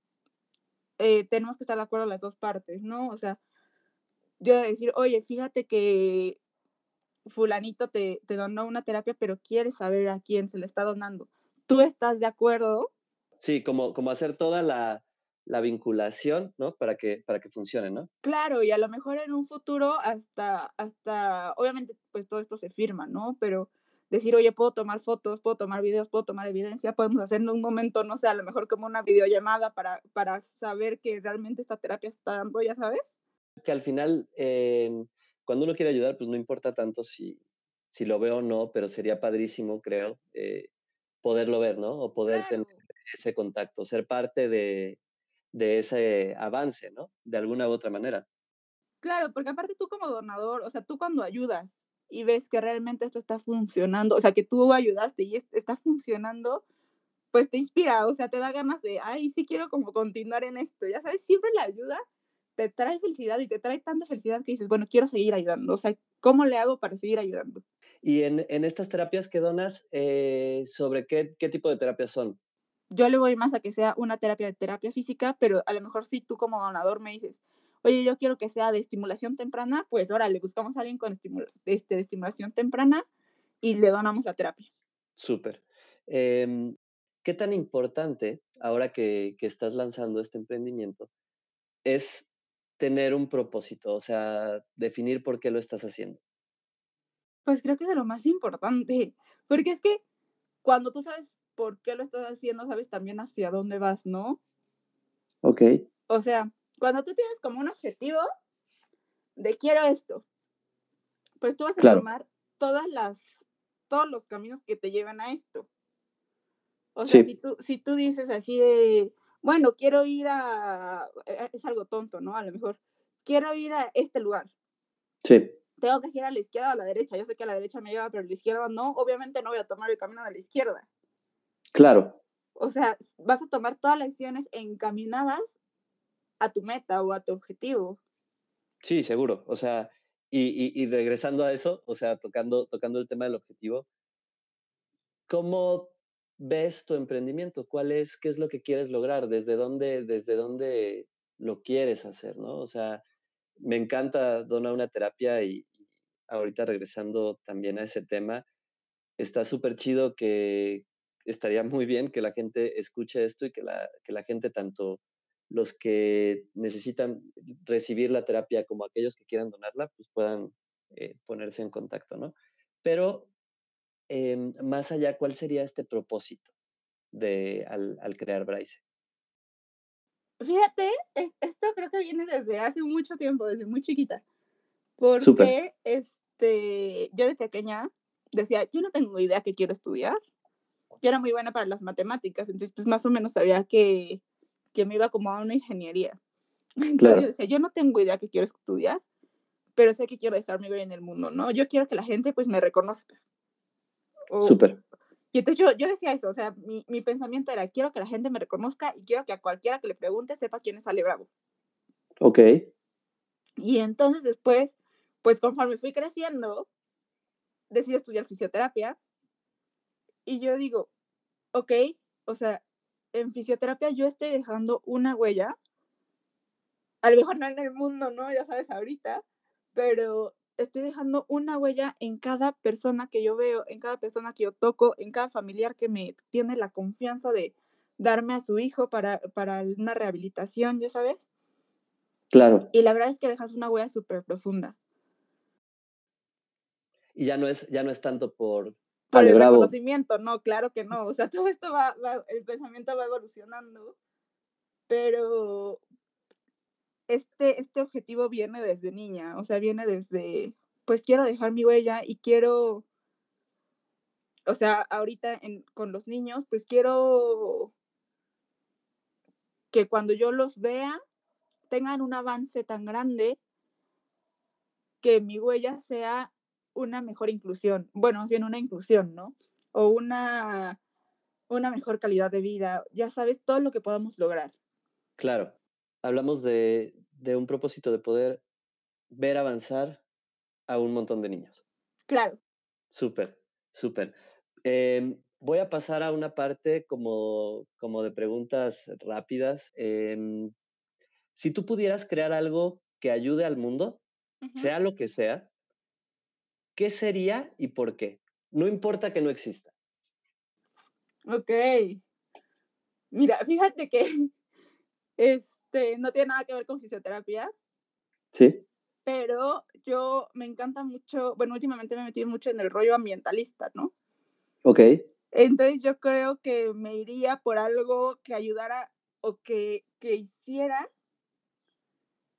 eh, 0.99 1.25
tenemos 1.25 1.57
que 1.57 1.65
estar 1.65 1.77
de 1.77 1.83
acuerdo 1.83 2.07
las 2.07 2.21
dos 2.21 2.37
partes, 2.37 2.83
¿no? 2.83 3.09
O 3.09 3.17
sea, 3.17 3.39
yo 4.41 4.61
decir, 4.61 4.93
oye, 4.95 5.23
fíjate 5.23 5.67
que 5.67 6.41
fulanito 7.27 7.89
te, 7.89 8.21
te 8.27 8.37
donó 8.37 8.67
una 8.67 8.83
terapia, 8.83 9.15
pero 9.15 9.39
quieres 9.39 9.77
saber 9.77 10.09
a 10.09 10.21
quién 10.21 10.49
se 10.49 10.59
le 10.59 10.67
está 10.67 10.85
donando. 10.85 11.29
¿Tú 11.67 11.81
estás 11.81 12.21
de 12.21 12.27
acuerdo? 12.27 12.91
Sí, 13.37 13.63
como, 13.63 13.93
como 13.93 14.11
hacer 14.11 14.37
toda 14.37 14.63
la, 14.63 15.05
la 15.45 15.61
vinculación, 15.61 16.55
¿no? 16.59 16.75
Para 16.75 16.97
que, 16.97 17.23
para 17.27 17.41
que 17.41 17.51
funcione, 17.51 17.91
¿no? 17.91 18.09
Claro, 18.21 18.63
y 18.63 18.71
a 18.71 18.79
lo 18.79 18.89
mejor 18.89 19.19
en 19.19 19.33
un 19.33 19.47
futuro 19.47 19.95
hasta, 20.01 20.73
hasta, 20.77 21.53
obviamente, 21.57 21.95
pues 22.13 22.27
todo 22.27 22.41
esto 22.41 22.57
se 22.57 22.71
firma, 22.71 23.07
¿no? 23.07 23.37
Pero 23.41 23.71
decir, 24.11 24.35
oye, 24.35 24.53
puedo 24.53 24.73
tomar 24.73 25.01
fotos, 25.01 25.41
puedo 25.41 25.57
tomar 25.57 25.83
videos, 25.83 26.09
puedo 26.09 26.25
tomar 26.25 26.49
evidencia, 26.49 26.95
podemos 26.95 27.23
hacer 27.23 27.41
en 27.41 27.51
un 27.51 27.61
momento, 27.61 28.05
no 28.05 28.19
sé, 28.19 28.29
a 28.29 28.35
lo 28.35 28.45
mejor 28.45 28.69
como 28.69 28.87
una 28.87 29.03
videollamada 29.03 29.75
para, 29.75 30.01
para 30.13 30.41
saber 30.41 30.99
que 30.99 31.21
realmente 31.21 31.63
esta 31.63 31.77
terapia 31.77 32.09
está 32.09 32.39
dando, 32.39 32.61
ya 32.63 32.75
sabes. 32.75 33.19
Que 33.63 33.73
al 33.73 33.83
final, 33.83 34.29
eh, 34.37 34.91
cuando 35.45 35.65
uno 35.65 35.75
quiere 35.75 35.91
ayudar, 35.91 36.17
pues 36.17 36.29
no 36.29 36.37
importa 36.37 36.75
tanto 36.75 37.05
si, 37.05 37.41
si 37.91 38.05
lo 38.05 38.19
veo 38.19 38.39
o 38.39 38.43
no, 38.43 38.71
pero 38.73 38.89
sería 38.89 39.21
padrísimo, 39.21 39.81
creo, 39.81 40.21
eh, 40.35 40.69
poderlo 41.21 41.61
ver, 41.61 41.79
¿no? 41.79 41.93
O 41.93 42.15
poder 42.15 42.45
claro. 42.49 42.65
tener 42.65 42.83
ese 43.15 43.35
contacto, 43.35 43.85
ser 43.85 44.07
parte 44.07 44.49
de, 44.49 44.99
de 45.53 45.79
ese 45.79 46.35
avance, 46.39 46.91
¿no? 46.91 47.11
De 47.25 47.39
alguna 47.39 47.69
u 47.69 47.73
otra 47.73 47.91
manera. 47.91 48.29
Claro, 49.01 49.33
porque 49.33 49.51
aparte 49.51 49.75
tú 49.79 49.89
como 49.89 50.09
donador, 50.09 50.63
o 50.63 50.71
sea, 50.71 50.83
tú 50.83 50.99
cuando 50.99 51.23
ayudas 51.23 51.79
y 52.09 52.25
ves 52.25 52.49
que 52.49 52.61
realmente 52.61 53.05
esto 53.05 53.19
está 53.19 53.39
funcionando, 53.39 54.17
o 54.17 54.21
sea, 54.21 54.33
que 54.33 54.43
tú 54.43 54.73
ayudaste 54.73 55.23
y 55.23 55.37
está 55.37 55.77
funcionando, 55.77 56.65
pues 57.31 57.51
te 57.51 57.59
inspira, 57.59 58.07
o 58.07 58.15
sea, 58.15 58.29
te 58.29 58.39
da 58.39 58.53
ganas 58.53 58.83
de, 58.83 59.01
ay, 59.03 59.31
sí 59.31 59.45
quiero 59.45 59.69
como 59.69 59.93
continuar 59.93 60.45
en 60.45 60.57
esto, 60.57 60.87
ya 60.89 61.01
sabes, 61.01 61.23
siempre 61.23 61.51
la 61.55 61.65
ayuda 61.65 61.99
te 62.59 62.69
trae 62.71 62.99
felicidad 62.99 63.39
y 63.39 63.47
te 63.47 63.61
trae 63.61 63.79
tanta 63.79 64.05
felicidad 64.05 64.43
que 64.45 64.51
dices, 64.51 64.67
bueno, 64.67 64.89
quiero 64.91 65.07
seguir 65.07 65.33
ayudando, 65.33 65.75
o 65.75 65.77
sea, 65.77 65.95
¿cómo 66.19 66.45
le 66.45 66.59
hago 66.59 66.81
para 66.81 66.97
seguir 66.97 67.21
ayudando? 67.21 67.63
Y 68.03 68.25
en, 68.25 68.45
en 68.49 68.65
estas 68.65 68.89
terapias 68.89 69.29
que 69.29 69.39
donas, 69.39 69.87
eh, 69.93 70.65
¿sobre 70.67 71.07
qué, 71.07 71.37
qué 71.39 71.49
tipo 71.49 71.69
de 71.69 71.77
terapias 71.77 72.11
son? 72.11 72.41
Yo 72.91 73.09
le 73.09 73.17
voy 73.17 73.37
más 73.37 73.55
a 73.55 73.61
que 73.61 73.73
sea 73.73 73.95
una 73.97 74.17
terapia 74.17 74.49
de 74.49 74.55
terapia 74.55 74.91
física, 74.91 75.37
pero 75.39 75.63
a 75.67 75.73
lo 75.73 75.81
mejor 75.81 76.05
si 76.05 76.21
tú 76.21 76.37
como 76.37 76.61
donador 76.61 76.99
me 76.99 77.13
dices, 77.13 77.37
oye, 77.83 78.03
yo 78.03 78.19
quiero 78.19 78.37
que 78.37 78.49
sea 78.49 78.73
de 78.73 78.81
estimulación 78.81 79.37
temprana, 79.37 79.87
pues 79.89 80.11
ahora 80.11 80.29
le 80.29 80.41
buscamos 80.41 80.77
a 80.77 80.81
alguien 80.81 80.99
con 80.99 81.13
estimula 81.13 81.47
este, 81.65 81.95
de 81.95 82.01
estimulación 82.01 82.51
temprana 82.51 83.05
y 83.61 83.75
le 83.75 83.91
donamos 83.91 84.25
la 84.25 84.35
terapia. 84.35 84.67
Súper. 85.15 85.63
Eh, 86.09 86.75
¿Qué 87.23 87.35
tan 87.35 87.53
importante, 87.53 88.43
ahora 88.61 88.93
que, 88.93 89.37
que 89.39 89.47
estás 89.47 89.75
lanzando 89.75 90.21
este 90.21 90.39
emprendimiento, 90.39 91.09
es 91.85 92.28
tener 92.79 93.15
un 93.15 93.29
propósito? 93.29 93.95
O 93.95 94.01
sea, 94.01 94.65
definir 94.77 95.23
por 95.23 95.41
qué 95.41 95.51
lo 95.51 95.59
estás 95.59 95.85
haciendo. 95.85 96.21
Pues 97.45 97.63
creo 97.63 97.77
que 97.77 97.85
es 97.85 97.97
lo 97.97 98.05
más 98.05 98.27
importante, 98.27 99.13
porque 99.49 99.71
es 99.73 99.81
que 99.81 100.05
cuando 100.63 100.93
tú 100.93 101.03
sabes 101.03 101.33
por 101.57 101.81
qué 101.83 101.97
lo 101.97 102.05
estás 102.05 102.27
haciendo, 102.31 102.67
sabes 102.67 102.89
también 102.91 103.21
hacia 103.21 103.51
dónde 103.51 103.79
vas, 103.79 104.07
¿no? 104.07 104.41
Ok. 105.43 105.63
O 106.07 106.21
sea, 106.21 106.53
cuando 106.79 107.03
tú 107.03 107.15
tienes 107.15 107.41
como 107.41 107.61
un 107.61 107.69
objetivo 107.69 108.19
de 109.37 109.57
quiero 109.57 109.85
esto, 109.87 110.27
pues 111.41 111.57
tú 111.57 111.65
vas 111.65 111.79
a 111.79 111.83
Claro. 111.83 112.01
tomar 112.01 112.29
todas 112.59 112.87
las, 112.87 113.23
todos 113.89 114.09
los 114.09 114.27
caminos 114.27 114.63
que 114.65 114.77
te 114.77 114.91
llevan 114.91 115.21
a 115.21 115.33
esto. 115.33 115.69
O 116.95 117.07
sea, 117.07 117.23
si 117.23 117.35
tú, 117.37 117.57
si 117.61 117.79
tú 117.79 117.95
dices 117.95 118.29
así 118.31 118.59
de, 118.59 119.15
bueno, 119.43 119.75
quiero 119.77 120.05
ir 120.05 120.27
a, 120.29 121.09
eh, 121.27 121.51
es 121.53 121.65
algo 121.65 121.87
tonto, 121.87 122.21
¿no? 122.21 122.37
A 122.37 122.43
lo 122.45 122.53
mejor, 122.53 122.79
quiero 123.25 123.55
ir 123.55 123.73
a 123.75 123.91
este 123.95 124.21
lugar. 124.21 124.49
sí, 125.25 125.51
Tengo 125.81 126.01
que 126.01 126.09
ir 126.13 126.25
a 126.25 126.31
la 126.31 126.39
izquierda 126.41 126.69
o 126.71 126.73
a 126.73 126.77
la 126.77 126.85
derecha. 126.85 127.17
Yo 127.17 127.25
sé 127.25 127.35
que 127.37 127.43
a 127.45 127.47
la 127.47 127.55
derecha 127.55 127.81
me 127.81 127.91
lleva, 127.91 128.11
pero 128.11 128.23
a 128.23 128.27
la 128.27 128.33
izquierda 128.33 128.69
no. 128.69 128.93
Obviamente 128.93 129.43
no 129.43 129.51
voy 129.51 129.59
a 129.59 129.65
tomar 129.67 129.91
el 129.91 129.99
camino 129.99 130.25
de 130.25 130.33
la 130.33 130.39
izquierda. 130.39 130.89
claro. 131.73 132.15
O 132.61 132.71
sea, 132.71 132.97
vas 133.17 133.41
a 133.41 133.47
tomar 133.49 133.77
todas 133.77 133.97
las 133.99 134.09
acciones 134.09 134.49
encaminadas 134.53 135.41
a 136.41 136.51
tu 136.53 136.63
meta 136.63 137.03
o 137.03 137.13
a 137.13 137.21
tu 137.21 137.33
objetivo. 137.33 138.01
Sí, 138.83 139.03
seguro. 139.03 139.45
O 139.47 139.57
sea, 139.57 139.91
y, 140.31 140.49
y, 140.49 140.73
y 140.83 140.87
regresando 140.87 141.45
a 141.45 141.53
eso, 141.53 141.83
o 141.87 141.95
sea, 141.95 142.17
tocando, 142.17 142.67
tocando 142.67 142.99
el 143.01 143.09
tema 143.09 143.25
del 143.27 143.37
objetivo, 143.37 143.87
¿cómo 145.29 145.89
ves 146.39 146.87
tu 146.87 146.95
emprendimiento? 146.95 147.67
¿Cuál 147.67 147.93
es, 147.93 148.17
qué 148.17 148.29
es 148.29 148.39
lo 148.39 148.49
que 148.49 148.63
quieres 148.63 148.91
lograr? 148.91 149.29
¿Desde 149.29 149.57
dónde, 149.57 150.05
desde 150.05 150.37
dónde 150.37 151.09
lo 151.39 151.63
quieres 151.63 152.05
hacer, 152.05 152.37
no? 152.37 152.59
O 152.59 152.67
sea, 152.67 153.05
me 153.59 153.77
encanta 153.77 154.45
donar 154.45 154.73
una 154.73 154.89
terapia 154.89 155.43
y, 155.43 155.67
ahorita 156.29 156.65
regresando 156.65 157.41
también 157.45 157.79
a 157.79 157.85
ese 157.85 158.03
tema, 158.05 158.47
está 159.19 159.45
súper 159.45 159.77
chido 159.77 160.15
que 160.15 160.85
estaría 161.25 161.63
muy 161.63 161.87
bien 161.87 162.09
que 162.09 162.23
la 162.23 162.33
gente 162.33 162.79
escuche 162.79 163.25
esto 163.25 163.47
y 163.47 163.53
que 163.53 163.63
la, 163.63 163.89
que 164.05 164.13
la 164.13 164.25
gente, 164.25 164.51
tanto 164.51 165.01
los 165.51 165.73
que 165.73 166.45
necesitan 166.55 167.23
recibir 167.65 168.11
la 168.11 168.25
terapia 168.25 168.65
como 168.65 168.85
aquellos 168.85 169.17
que 169.17 169.25
quieran 169.25 169.51
donarla, 169.51 169.89
pues 169.97 170.09
puedan 170.13 170.53
eh, 170.91 171.15
ponerse 171.27 171.63
en 171.63 171.71
contacto, 171.71 172.17
¿no? 172.17 172.35
Pero 172.83 173.27
em, 174.09 174.53
más 174.63 174.93
allá, 174.93 175.17
¿cuál 175.19 175.35
sería 175.35 175.63
este 175.65 175.85
propósito 175.85 176.53
de, 177.13 177.67
al, 177.69 177.99
al 178.03 178.17
crear 178.17 178.45
Braise? 178.45 178.83
Fíjate, 180.41 180.91
es- 181.15 181.33
esto 181.41 181.67
creo 181.75 181.91
que 181.91 181.99
viene 182.01 182.25
desde 182.27 182.59
hace 182.61 182.83
mucho 182.83 183.17
tiempo, 183.17 183.47
desde 183.47 183.67
muy 183.67 183.83
chiquita. 183.83 184.25
Porque 184.97 185.75
este, 185.85 187.11
yo 187.15 187.27
de 187.27 187.37
pequeña 187.37 187.91
decía, 188.33 188.69
yo 188.73 188.83
no 188.83 188.91
tengo 188.91 189.19
idea 189.21 189.43
qué 189.43 189.55
quiero 189.55 189.73
estudiar. 189.75 190.19
Yo 191.03 191.11
era 191.11 191.21
muy 191.21 191.33
buena 191.33 191.53
para 191.53 191.67
las 191.67 191.83
matemáticas, 191.83 192.49
entonces 192.49 192.73
pues 192.75 192.89
más 192.89 193.07
o 193.07 193.11
menos 193.11 193.33
sabía 193.35 193.65
que, 193.65 194.23
que 194.75 194.87
me 194.87 194.97
iba 194.97 195.11
como 195.11 195.33
a 195.33 195.43
una 195.43 195.55
ingeniería. 195.55 196.21
Entonces 196.77 197.21
yo 197.21 197.27
claro, 197.27 197.29
decía, 197.29 197.47
yo 197.47 197.59
no 197.61 197.71
tengo 197.71 198.01
idea 198.01 198.19
qué 198.19 198.29
quiero 198.31 198.45
estudiar, 198.47 199.03
pero 199.77 199.95
sé 199.95 200.07
que 200.07 200.19
quiero 200.19 200.37
dejar 200.37 200.61
mi 200.61 200.71
huella 200.71 200.85
en 200.85 200.93
el 200.93 201.03
mundo, 201.03 201.31
¿no? 201.31 201.51
Yo 201.53 201.69
quiero 201.69 201.89
que 201.89 201.97
la 201.97 202.05
gente 202.05 202.33
pues 202.35 202.47
me 202.49 202.61
reconozca. 202.61 203.21
O, 204.31 204.43
súper, 204.43 204.83
y 205.33 205.41
entonces 205.41 205.59
yo, 205.59 205.73
yo 205.77 205.89
decía 205.89 206.13
eso, 206.13 206.31
o 206.31 206.35
sea, 206.35 206.53
mi, 206.53 206.85
mi 206.89 207.03
pensamiento 207.03 207.53
era, 207.53 207.69
quiero 207.69 207.93
que 207.93 208.01
la 208.01 208.07
gente 208.07 208.31
me 208.31 208.39
reconozca 208.39 208.95
y 208.97 209.03
quiero 209.03 209.25
que 209.25 209.33
a 209.33 209.41
cualquiera 209.41 209.79
que 209.79 209.89
le 209.89 209.95
pregunte 209.95 210.37
sepa 210.37 210.61
quién 210.61 210.77
es 210.77 210.87
Ale 210.87 211.03
Bravo. 211.03 211.29
ok, 212.21 212.39
Y 213.57 213.79
entonces 213.79 214.23
después, 214.23 214.75
pues 215.23 215.41
conforme 215.41 215.77
fui 215.77 215.93
creciendo, 215.93 216.67
decidí 217.69 217.97
estudiar 217.97 218.25
fisioterapia 218.25 218.99
y 220.25 220.41
yo 220.41 220.57
digo, 220.57 220.89
ok, 221.53 221.73
o 222.25 222.35
sea, 222.35 222.63
en 223.13 223.33
fisioterapia 223.33 223.91
yo 223.91 224.07
estoy 224.07 224.31
dejando 224.31 224.83
una 224.87 225.15
huella, 225.15 225.59
a 227.03 227.11
lo 227.11 227.17
mejor 227.17 227.39
no 227.39 227.47
en 227.47 227.59
el 227.59 227.73
mundo, 227.73 228.11
¿no? 228.11 228.33
Ya 228.33 228.45
sabes, 228.45 228.71
ahorita, 228.71 229.23
pero 229.75 230.35
estoy 230.59 230.83
dejando 230.83 231.25
una 231.29 231.59
huella 231.59 231.97
en 232.01 232.19
cada 232.19 232.53
persona 232.53 233.09
que 233.09 233.23
yo 233.23 233.37
veo, 233.37 233.65
en 233.69 233.81
cada 233.81 233.99
persona 233.99 234.33
que 234.35 234.45
yo 234.45 234.53
toco, 234.53 234.95
en 234.99 235.13
cada 235.13 235.31
familiar 235.31 235.77
que 235.77 235.89
me 235.89 236.17
tiene 236.31 236.57
la 236.57 236.71
confianza 236.71 237.33
de 237.33 237.55
darme 237.99 238.35
a 238.35 238.41
su 238.41 238.59
hijo 238.59 238.89
para, 238.91 239.19
para 239.35 239.63
una 239.77 239.95
rehabilitación, 239.95 240.81
ya 240.81 240.91
sabes. 240.91 241.17
claro. 242.31 242.69
Y 242.73 242.83
la 242.83 242.93
verdad 242.95 243.11
es 243.11 243.19
que 243.19 243.29
dejas 243.29 243.53
una 243.53 243.69
huella 243.71 243.89
súper 243.89 244.23
profunda. 244.23 244.77
Y 247.15 247.27
ya 247.27 247.37
no 247.37 247.49
es, 247.49 247.69
ya 247.69 247.83
no 247.83 247.91
es 247.91 248.01
tanto 248.01 248.33
por 248.33 248.75
Por 249.11 249.21
Ale 249.21 249.31
el 249.31 249.35
Bravo, 249.35 249.55
reconocimiento, 249.55 250.19
no, 250.19 250.43
claro 250.43 250.71
que 250.73 250.85
no. 250.85 251.07
O 251.07 251.13
sea, 251.15 251.29
todo 251.31 251.49
esto 251.49 251.73
va, 251.73 251.95
va- 252.03 252.25
el 252.29 252.45
pensamiento 252.45 252.97
va 252.97 253.05
evolucionando, 253.07 253.97
pero 254.87 255.81
este, 257.09 257.61
este 257.61 257.81
objetivo 257.81 258.29
viene 258.29 258.63
desde 258.63 258.93
niña, 258.93 259.37
o 259.39 259.45
sea, 259.45 259.59
viene 259.59 259.87
desde, 259.87 260.55
pues 260.85 261.03
quiero 261.03 261.25
dejar 261.25 261.53
mi 261.53 261.65
huella 261.65 262.03
y 262.05 262.17
quiero, 262.17 262.85
o 264.47 264.55
sea, 264.55 264.83
ahorita 264.83 265.41
con 265.75 265.91
los 265.91 266.07
niños, 266.07 266.45
pues 266.49 266.65
quiero 266.67 267.73
que 269.71 269.89
cuando 269.89 270.13
yo 270.13 270.33
los 270.33 270.59
vea 270.59 271.01
tengan 271.69 272.01
un 272.01 272.15
avance 272.15 272.65
tan 272.65 272.85
grande 272.85 273.39
que 275.01 275.21
mi 275.21 275.39
huella 275.39 275.79
sea 275.79 276.33
una 276.75 277.03
mejor 277.03 277.31
inclusión, 277.31 277.91
bueno, 277.93 278.21
más 278.21 278.29
bien 278.29 278.45
una 278.45 278.59
inclusión, 278.59 279.15
¿no? 279.15 279.35
O 279.73 279.89
una, 279.89 280.81
una 281.49 281.71
mejor 281.71 281.99
calidad 281.99 282.31
de 282.31 282.41
vida, 282.41 282.85
ya 282.93 283.11
sabes, 283.11 283.41
todo 283.43 283.61
lo 283.61 283.71
que 283.71 283.81
podamos 283.81 284.19
lograr. 284.19 284.53
Claro, 285.17 285.55
hablamos 286.03 286.43
de, 286.43 286.98
de 287.21 287.37
un 287.37 287.47
propósito 287.47 287.93
de 287.93 287.99
poder 287.99 288.43
ver 289.11 289.37
avanzar 289.37 290.03
a 290.67 290.79
un 290.79 290.93
montón 290.93 291.23
de 291.23 291.29
niños. 291.29 291.65
Claro. 292.07 292.39
Súper, 292.91 293.41
súper. 293.71 294.15
Em, 294.65 295.23
voy 295.41 295.59
a 295.59 295.71
pasar 295.71 296.03
a 296.03 296.13
una 296.13 296.35
parte 296.35 296.87
como, 296.87 297.67
como 297.79 298.03
de 298.03 298.11
preguntas 298.11 298.85
rápidas. 299.01 299.71
Em, 299.75 300.53
si 301.35 301.53
tú 301.53 301.65
pudieras 301.65 302.07
crear 302.07 302.33
algo 302.33 302.83
que 303.01 303.11
ayude 303.11 303.45
al 303.45 303.57
mundo, 303.57 304.01
sea 304.55 304.81
lo 304.81 304.97
que 304.97 305.09
sea, 305.09 305.51
¿qué 306.75 306.91
sería 306.91 307.53
y 307.59 307.69
por 307.69 307.97
qué? 307.97 308.21
No 308.51 308.67
importa 308.69 309.13
que 309.13 309.21
no 309.21 309.31
exista. 309.31 309.75
Ok. 311.27 311.51
Mira, 313.11 313.39
fíjate 313.45 313.89
que 313.89 314.29
este, 315.71 315.99
no 315.99 316.13
tiene 316.13 316.29
nada 316.29 316.45
que 316.45 316.55
ver 316.55 316.67
con 316.67 316.81
fisioterapia. 316.81 317.51
Sí. 318.33 318.67
Pero 319.05 319.65
yo 319.85 320.29
me 320.35 320.47
encanta 320.47 320.83
mucho, 320.83 321.35
bueno, 321.37 321.55
últimamente 321.55 321.95
me 321.95 322.03
he 322.03 322.05
metido 322.07 322.29
mucho 322.29 322.51
en 322.51 322.61
el 322.61 322.71
rollo 322.71 322.95
ambientalista, 322.95 323.71
¿no? 323.75 323.95
Ok. 324.63 324.81
Entonces 325.31 325.83
yo 325.83 325.99
creo 325.99 326.41
que 326.41 326.73
me 326.75 326.95
iría 326.95 327.37
por 327.37 327.59
algo 327.59 328.19
que 328.23 328.35
ayudara 328.35 328.91
o 329.21 329.37
que, 329.39 329.85
que 329.99 330.15
hiciera 330.15 330.91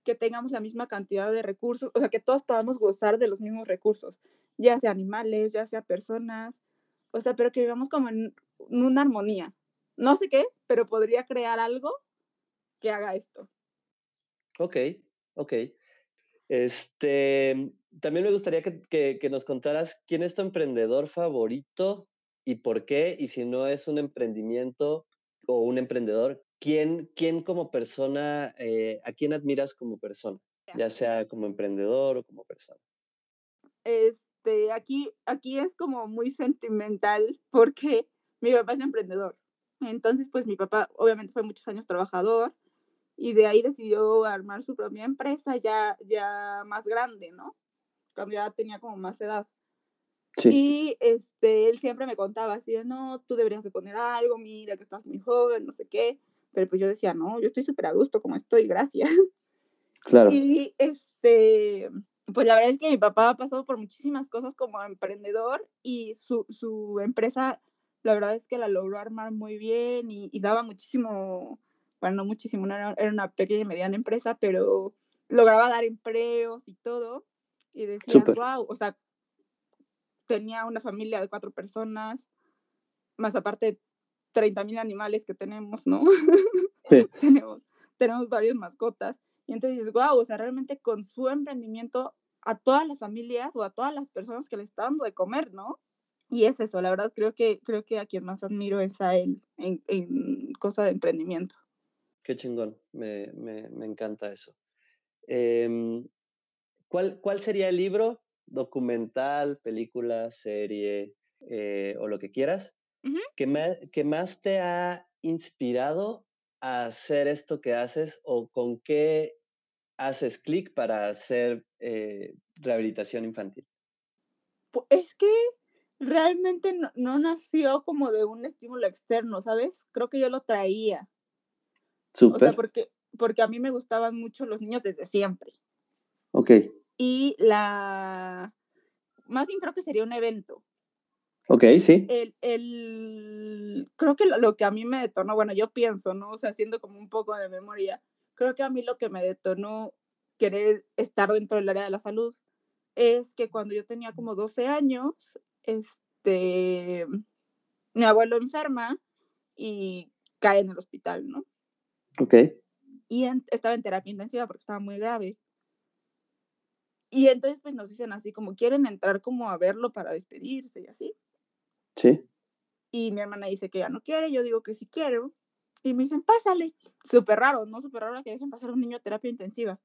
que 0.04 0.16
tengamos 0.16 0.52
la 0.52 0.60
misma 0.60 0.88
cantidad 0.88 1.32
de 1.32 1.42
recursos, 1.42 1.92
o 1.94 2.00
sea, 2.00 2.10
que 2.10 2.20
todos 2.20 2.44
podamos 2.44 2.80
gozar 2.80 3.20
de 3.20 3.28
los 3.28 3.42
mismos 3.42 3.68
recursos, 3.68 4.20
ya 4.58 4.80
sea 4.80 4.92
animales, 4.92 5.54
ya 5.54 5.68
sea 5.68 5.84
personas, 5.84 6.62
o 7.12 7.22
sea, 7.22 7.36
pero 7.36 7.52
que 7.52 7.62
vivamos 7.62 7.90
como 7.90 8.10
en 8.10 8.34
una 8.70 9.02
armonía. 9.02 9.54
No 9.98 10.16
sé 10.16 10.30
qué, 10.30 10.46
pero 10.66 10.86
podría 10.86 11.26
crear 11.26 11.60
algo 11.60 11.94
que 12.80 12.92
haga 12.92 13.16
esto. 13.16 13.50
Ok, 14.58 14.78
ok. 15.36 15.54
Este, 16.50 17.72
también 18.02 18.26
me 18.26 18.32
gustaría 18.32 18.62
que, 18.62 19.20
que, 19.20 19.30
nos 19.30 19.46
contaras 19.46 20.02
quién 20.08 20.24
es 20.24 20.36
tu 20.36 20.42
emprendedor 20.42 21.08
favorito 21.08 22.08
y 22.44 22.56
por 22.56 22.86
qué, 22.86 23.16
y 23.20 23.28
si 23.28 23.46
no 23.46 23.68
es 23.68 23.88
un 23.88 24.00
emprendimiento 24.00 25.06
o 25.46 25.60
un 25.62 25.78
emprendedor, 25.78 26.44
¿quién, 26.60 27.10
quién 27.16 27.44
como 27.44 27.72
persona, 27.72 28.54
eh, 28.58 29.00
a 29.04 29.14
quién 29.14 29.34
admiras 29.34 29.74
como 29.74 29.98
persona? 29.98 30.40
Ya 30.76 30.90
sea 30.90 31.28
como 31.28 31.48
emprendedor 31.48 32.18
o 32.18 32.24
como 32.24 32.44
persona. 32.44 32.80
Este, 33.84 34.72
aquí, 34.72 35.10
aquí 35.26 35.58
es 35.58 35.74
como 35.76 36.08
muy 36.08 36.32
sentimental 36.32 37.40
porque 37.50 38.08
mi 38.42 38.52
papá 38.52 38.74
es 38.74 38.80
emprendedor. 38.80 39.38
Entonces, 39.82 40.28
pues 40.32 40.46
mi 40.46 40.56
papá 40.56 40.90
obviamente 40.96 41.34
fue 41.34 41.44
muchos 41.44 41.68
años 41.68 41.88
trabajador 41.88 42.54
y 43.20 43.34
de 43.34 43.48
ahí 43.48 43.62
decidió 43.62 44.26
armar 44.26 44.64
su 44.64 44.76
propia 44.76 45.04
empresa 45.04 45.58
ya, 45.58 45.98
ya 46.06 46.64
más 46.66 46.86
grande, 46.86 47.32
¿no? 47.32 47.56
Cuando 48.16 48.34
ya 48.34 48.50
tenía 48.52 48.80
como 48.80 48.98
más 48.98 49.20
edad. 49.22 49.48
Y 50.44 50.96
este, 51.02 51.70
él 51.70 51.80
siempre 51.80 52.06
me 52.06 52.16
contaba 52.16 52.54
así 52.54 52.72
de, 52.72 52.86
no, 52.86 53.22
tú 53.28 53.36
deberías 53.36 53.64
de 53.64 53.72
poner 53.72 53.96
algo, 53.96 54.38
mira 54.38 54.78
que 54.78 54.84
estás 54.84 55.06
muy 55.06 55.20
joven, 55.20 55.66
no 55.66 55.74
sé 55.74 55.86
qué. 55.86 56.18
Pero 56.54 56.70
pues 56.70 56.80
yo 56.80 56.88
decía, 56.88 57.14
no, 57.14 57.42
yo 57.42 57.48
estoy 57.48 57.64
súper 57.64 57.88
a 57.88 57.92
gusto 57.92 58.22
como 58.22 58.36
estoy, 58.36 58.68
gracias. 58.68 59.10
Claro. 60.02 60.32
Y 60.32 60.74
este, 60.78 61.90
pues 62.34 62.48
la 62.48 62.56
verdad 62.56 62.72
es 62.72 62.80
que 62.80 62.90
mi 62.90 62.98
papá 62.98 63.30
ha 63.30 63.38
pasado 63.38 63.66
por 63.66 63.78
muchísimas 63.78 64.30
cosas 64.30 64.56
como 64.56 64.82
emprendedor 64.82 65.68
y 65.84 66.16
su, 66.16 66.46
su 66.50 67.02
empresa, 67.02 67.62
la 68.04 68.14
verdad 68.14 68.34
es 68.34 68.48
que 68.48 68.58
la 68.58 68.70
logró 68.70 68.98
armar 68.98 69.32
muy 69.32 69.58
bien 69.58 70.10
y, 70.10 70.30
y 70.32 70.40
daba 70.40 70.64
muchísimo, 70.64 71.60
bueno, 72.02 72.18
no 72.18 72.26
muchísimo, 72.26 72.66
era, 72.66 72.94
era 72.98 73.12
una 73.12 73.32
pequeña 73.32 73.62
y 73.62 73.66
mediana 73.66 73.96
empresa, 73.96 74.38
pero 74.38 74.94
lograba 75.28 75.70
dar 75.70 75.84
empleos 75.84 76.68
y 76.68 76.76
todo. 76.76 77.26
Y 77.74 77.86
decía, 77.86 78.24
wow, 78.26 78.66
o 78.68 78.76
sea, 78.76 78.98
tenía 80.26 80.66
una 80.66 80.82
familia 80.82 81.22
de 81.22 81.28
cuatro 81.28 81.52
personas, 81.52 82.28
más 83.18 83.36
aparte 83.36 83.80
30 84.34 84.64
mil 84.64 84.78
animales 84.78 85.26
que 85.26 85.34
tenemos, 85.34 85.86
¿no? 85.86 86.04
tenemos, 87.22 87.62
tenemos 87.98 88.30
varias 88.30 88.56
mascotas. 88.56 89.18
Y 89.48 89.54
entonces 89.54 89.80
dices, 89.80 89.94
wow, 89.94 90.18
o 90.18 90.26
sea, 90.26 90.38
realmente 90.38 90.80
con 90.80 91.04
su 91.04 91.30
emprendimiento 91.30 92.14
a 92.42 92.58
todas 92.58 92.88
las 92.88 93.00
familias 93.00 93.56
o 93.56 93.64
a 93.64 93.72
todas 93.72 93.94
las 93.94 94.08
personas 94.10 94.48
que 94.48 94.58
le 94.58 94.64
está 94.64 94.84
dando 94.84 95.04
de 95.06 95.14
comer, 95.14 95.54
¿no? 95.54 95.80
Y 96.30 96.46
es 96.46 96.60
eso, 96.60 96.80
la 96.82 96.92
verdad, 96.92 97.12
creo 97.14 97.34
que, 97.34 97.60
creo 97.64 97.84
que 97.84 98.00
a 98.00 98.06
quien 98.06 98.24
más 98.24 98.44
admiro 98.44 98.80
es 98.80 99.02
a 99.02 99.16
él 99.16 99.42
en, 99.58 99.84
en 99.88 100.54
cosa 100.54 100.84
de 100.84 100.92
emprendimiento. 100.92 101.56
Qué 102.24 102.36
chingón, 102.36 102.78
me, 102.92 103.32
me, 103.34 103.70
me 103.70 103.86
encanta 103.86 104.32
eso. 104.32 104.56
Eh, 105.28 105.70
¿cuál, 106.88 107.20
¿Cuál 107.22 107.40
sería 107.40 107.70
el 107.70 107.78
libro, 107.78 108.24
documental, 108.46 109.60
película, 109.60 110.32
serie 110.32 111.16
eh, 111.50 111.96
o 112.00 112.08
lo 112.08 112.20
que 112.20 112.32
quieras, 112.32 112.74
que, 113.36 113.48
más, 113.48 113.78
que 113.92 114.04
más 114.04 114.42
te 114.42 114.60
ha 114.60 115.10
inspirado 115.22 116.28
a 116.62 116.86
hacer 116.86 117.28
esto 117.28 117.62
que 117.62 117.74
haces 117.76 118.20
o 118.24 118.50
con 118.50 118.80
qué 118.82 119.38
haces 119.98 120.40
clic 120.40 120.74
para 120.74 121.10
hacer 121.10 121.66
eh, 121.80 122.36
rehabilitación 122.56 123.26
infantil? 123.26 123.68
Es 124.90 125.16
que 125.16 125.32
realmente 126.00 126.74
no, 126.96 127.20
nació 127.20 127.84
como 127.84 128.12
de 128.12 128.26
un 128.26 128.46
estímulo 128.46 128.88
externo, 128.88 129.42
¿sabes? 129.42 129.88
Creo 129.92 130.10
que 130.10 130.20
yo 130.20 130.30
lo 130.30 130.42
traía. 130.42 131.10
Súper. 132.14 132.36
O 132.36 132.40
sea, 132.40 132.54
porque, 132.54 132.92
porque 133.18 133.42
a 133.42 133.48
mí 133.48 133.60
me 133.60 133.70
gustaban 133.70 134.16
mucho 134.16 134.46
los 134.46 134.62
niños 134.62 134.84
desde 134.84 135.06
siempre. 135.08 135.54
Ok. 136.32 136.52
Y 136.98 137.36
la... 137.40 138.54
Más 139.28 139.46
bien 139.46 139.60
creo 139.60 139.74
que 139.74 139.82
sería 139.82 140.04
un 140.04 140.14
evento. 140.14 140.64
Ok, 141.48 141.64
sí. 141.80 142.06
El, 142.10 142.36
el, 142.42 143.92
creo 143.96 144.16
que 144.16 144.26
lo, 144.26 144.56
que 144.56 144.66
a 144.66 144.72
mí 144.72 144.86
me 144.86 145.02
detonó, 145.02 145.34
bueno, 145.34 145.52
yo 145.52 145.72
pienso, 145.72 146.14
¿no? 146.14 146.30
O 146.30 146.38
sea, 146.38 146.52
haciendo 146.52 146.80
como 146.80 147.00
un 147.00 147.10
poco 147.10 147.36
de 147.36 147.50
memoria, 147.50 148.04
creo 148.36 148.54
que 148.54 148.62
a 148.62 148.70
mí 148.70 148.84
lo 148.84 148.98
que 148.98 149.10
me 149.10 149.24
detonó 149.24 149.96
querer 150.38 150.86
estar 150.96 151.32
dentro 151.32 151.58
del 151.58 151.70
área 151.70 151.84
de 151.84 151.90
la 151.90 151.98
salud 151.98 152.36
es 152.94 153.34
que 153.34 153.50
cuando 153.50 153.74
yo 153.74 153.84
tenía 153.84 154.14
como 154.14 154.36
12 154.36 154.68
años, 154.68 155.40
este, 155.64 157.08
mi 157.96 158.06
abuelo 158.06 158.38
enferma 158.38 159.00
y 159.56 160.12
cae 160.38 160.60
en 160.60 160.70
el 160.70 160.78
hospital, 160.78 161.28
¿no? 161.28 161.46
Ok. 162.18 162.34
Y 163.08 163.28
estaba 163.48 163.76
en 163.76 163.84
terapia 163.84 164.12
intensiva 164.12 164.48
porque 164.48 164.62
estaba 164.62 164.80
muy 164.80 164.98
grave. 164.98 165.38
Y 167.12 167.28
entonces 167.28 167.60
pues 167.62 167.74
nos 167.74 167.90
dicen 167.90 168.14
así 168.14 168.32
como 168.32 168.56
quieren 168.56 168.86
entrar 168.86 169.22
como 169.22 169.50
a 169.50 169.58
verlo 169.58 169.92
para 169.92 170.12
despedirse 170.12 170.82
y 170.82 170.88
así. 170.88 171.16
Sí. 171.96 172.30
Y 172.92 173.12
mi 173.12 173.22
hermana 173.22 173.48
dice 173.48 173.70
que 173.70 173.80
ya 173.80 173.90
no 173.90 174.02
quiere, 174.02 174.32
yo 174.32 174.44
digo 174.44 174.62
que 174.62 174.74
sí 174.74 174.88
quiero. 174.88 175.34
Y 175.84 175.94
me 175.94 176.04
dicen, 176.04 176.22
pásale. 176.22 176.76
Súper 177.04 177.40
raro, 177.40 177.66
¿no? 177.66 177.82
Súper 177.82 178.04
raro 178.04 178.24
que 178.24 178.32
dejen 178.32 178.50
pasar 178.50 178.70
a 178.70 178.74
un 178.74 178.82
niño 178.82 178.98
a 178.98 179.00
terapia 179.00 179.30
intensiva. 179.30 179.80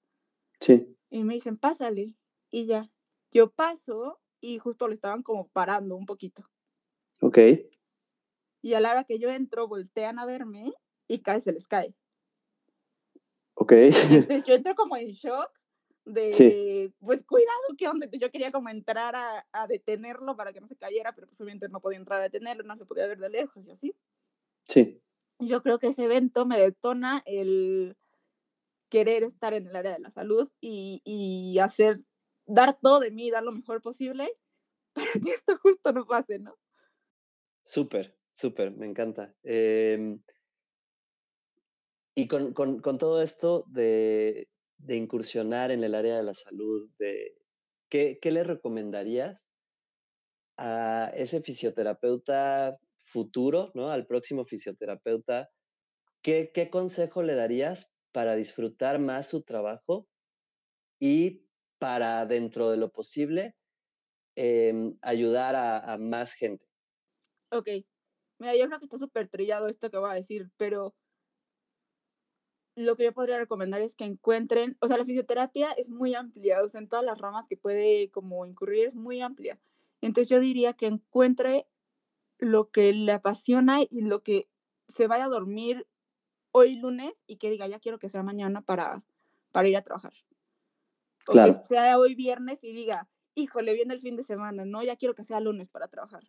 Sí. 0.61 0.97
Y 1.11 1.25
me 1.25 1.35
dicen, 1.35 1.57
pásale. 1.57 2.17
Y 2.51 2.67
ya. 2.67 2.91
Yo 3.31 3.51
paso 3.51 4.21
y 4.41 4.59
justo 4.59 4.89
lo 4.89 4.95
estaban 4.95 5.23
como 5.23 5.49
parando 5.49 5.97
un 5.97 6.07
poquito. 6.07 6.49
Ok. 7.21 7.39
Y 8.63 8.75
a 8.75 8.81
la 8.81 8.91
hora 8.91 9.05
que 9.05 9.19
yo 9.19 9.31
entro, 9.31 9.69
voltean 9.69 10.19
a 10.19 10.27
verme 10.27 10.73
y 11.07 11.21
cae, 11.21 11.41
se 11.41 11.53
les 11.53 11.69
cae. 11.69 11.95
Ok. 13.55 13.73
Entonces 14.31 14.45
yo 14.45 14.55
entro 14.55 14.75
como 14.75 14.97
en 14.97 15.09
shock 15.09 15.51
de, 16.05 16.93
pues 17.01 17.25
cuidado, 17.25 17.63
¿qué 17.79 17.89
onda? 17.89 18.07
Yo 18.13 18.31
quería 18.31 18.53
como 18.53 18.69
entrar 18.69 19.17
a, 19.17 19.47
a, 19.53 19.67
detenerlo 19.67 20.37
para 20.37 20.53
que 20.53 20.61
no 20.61 20.69
se 20.69 20.77
cayera, 20.77 21.15
pero 21.15 21.27
pues 21.27 21.41
obviamente 21.41 21.69
no 21.69 21.81
podía 21.81 21.99
entrar 21.99 22.21
a 22.21 22.25
detenerlo, 22.25 22.63
no 22.65 22.77
se 22.77 22.85
podía 22.85 23.07
ver 23.07 23.19
de 23.19 23.31
lejos 23.31 23.67
y 23.67 23.71
así. 23.71 23.97
Sí. 24.67 25.01
Yo 25.39 25.63
creo 25.63 25.79
que 25.79 25.89
ese 25.89 26.05
evento 26.05 26.47
me 26.47 26.59
detona 26.59 27.23
el 27.25 27.97
querer 28.89 29.23
estar 29.23 29.55
en 29.55 29.67
el 29.67 29.75
área 29.75 29.95
de 29.95 29.99
la 29.99 30.11
salud 30.11 30.51
y, 30.61 31.01
y 31.05 31.59
hacer, 31.59 32.01
dar 32.47 32.79
todo 32.81 33.01
de 33.01 33.11
mí, 33.11 33.31
dar 33.31 33.43
lo 33.43 33.53
mejor 33.53 33.81
posible 33.81 34.37
para 34.93 35.11
que 35.13 35.31
esto 35.31 35.59
justo 35.59 35.93
no 35.93 36.07
pase, 36.07 36.39
¿no? 36.39 36.57
Súper, 37.65 38.17
súper, 38.31 38.73
me 38.73 38.87
encanta. 38.87 39.35
Eh, 39.43 40.19
y 42.15 42.29
con, 42.29 42.53
con, 42.53 42.81
con, 42.81 42.99
todo 42.99 43.23
esto 43.23 43.65
de, 43.69 44.49
de 44.79 44.97
incursionar 44.97 45.71
en 45.71 45.83
el 45.83 45.95
área 45.95 46.17
de 46.17 46.23
la 46.23 46.35
salud, 46.35 46.89
de, 46.99 47.37
¿qué, 47.89 48.19
¿qué 48.21 48.31
le 48.31 48.45
recomendarías 48.45 49.49
a 50.57 51.11
ese 51.15 51.41
fisioterapeuta 51.41 52.79
futuro, 52.97 53.73
¿no? 53.75 53.91
al 53.91 54.07
próximo 54.07 54.45
fisioterapeuta? 54.45 55.51
¿Qué, 56.23 56.53
¿Qué 56.55 56.71
consejo 56.71 57.23
le 57.23 57.35
darías 57.35 57.97
para 58.13 58.37
disfrutar 58.37 58.99
más 58.99 59.29
su 59.29 59.43
trabajo 59.43 60.09
y 61.01 61.45
para, 61.79 62.25
dentro 62.27 62.71
de 62.71 62.77
lo 62.77 62.93
posible, 62.93 63.57
em, 64.37 64.97
ayudar 65.03 65.57
a, 65.57 65.93
a, 65.93 65.99
más 65.99 66.33
gente? 66.33 66.65
Ok, 67.51 67.69
mira, 68.39 68.57
yo 68.57 68.67
creo 68.67 68.79
que 68.79 68.87
está 68.87 68.99
súper 68.99 69.29
trillado 69.29 69.69
esto 69.69 69.91
que 69.91 69.99
voy 69.99 70.11
a 70.11 70.15
decir, 70.15 70.51
pero 70.57 70.95
lo 72.77 72.97
que 72.97 73.05
yo 73.05 73.13
podría 73.13 73.39
recomendar 73.39 73.81
es 73.81 73.95
que 73.95 74.05
encuentren, 74.05 74.77
o 74.81 74.89
sea, 74.89 74.97
la 74.97 75.05
fisioterapia 75.05 75.71
es 75.73 75.91
muy 75.91 76.15
amplia, 76.15 76.63
o 76.63 76.69
sea, 76.69 76.81
en 76.81 76.89
todas 76.89 77.05
las 77.05 77.19
ramas 77.19 77.47
que 77.47 77.57
puede 77.57 78.11
como 78.11 78.47
incurrir 78.47 78.89
es 78.89 78.95
muy 78.95 79.21
amplia. 79.21 79.61
Entonces 80.01 80.29
yo 80.29 80.41
diría 80.41 80.73
que 80.73 80.87
encuentre 80.87 81.67
lo 82.39 82.71
que 82.71 82.93
le 82.93 83.13
apasiona 83.13 83.83
y 83.83 84.03
lo 84.03 84.23
que 84.23 84.49
se 84.97 85.07
vaya 85.07 85.27
a 85.27 85.29
dormir 85.29 85.87
hoy 86.51 86.77
lunes 86.77 87.13
y 87.27 87.37
que 87.37 87.51
diga, 87.51 87.67
ya 87.67 87.79
quiero 87.79 87.99
que 87.99 88.09
sea 88.09 88.23
mañana 88.23 88.61
para, 88.61 89.05
para 89.53 89.69
ir 89.69 89.77
a 89.77 89.83
trabajar. 89.83 90.13
Claro. 91.25 91.53
O 91.53 91.61
que 91.61 91.67
sea 91.67 91.99
hoy 91.99 92.15
viernes 92.15 92.63
y 92.65 92.73
diga, 92.73 93.09
híjole, 93.35 93.75
viene 93.75 93.95
el 93.95 94.01
fin 94.01 94.17
de 94.17 94.25
semana, 94.25 94.65
no, 94.65 94.83
ya 94.83 94.97
quiero 94.97 95.15
que 95.15 95.25
sea 95.25 95.41
lunes 95.41 95.69
para 95.69 95.89
trabajar. 95.89 96.25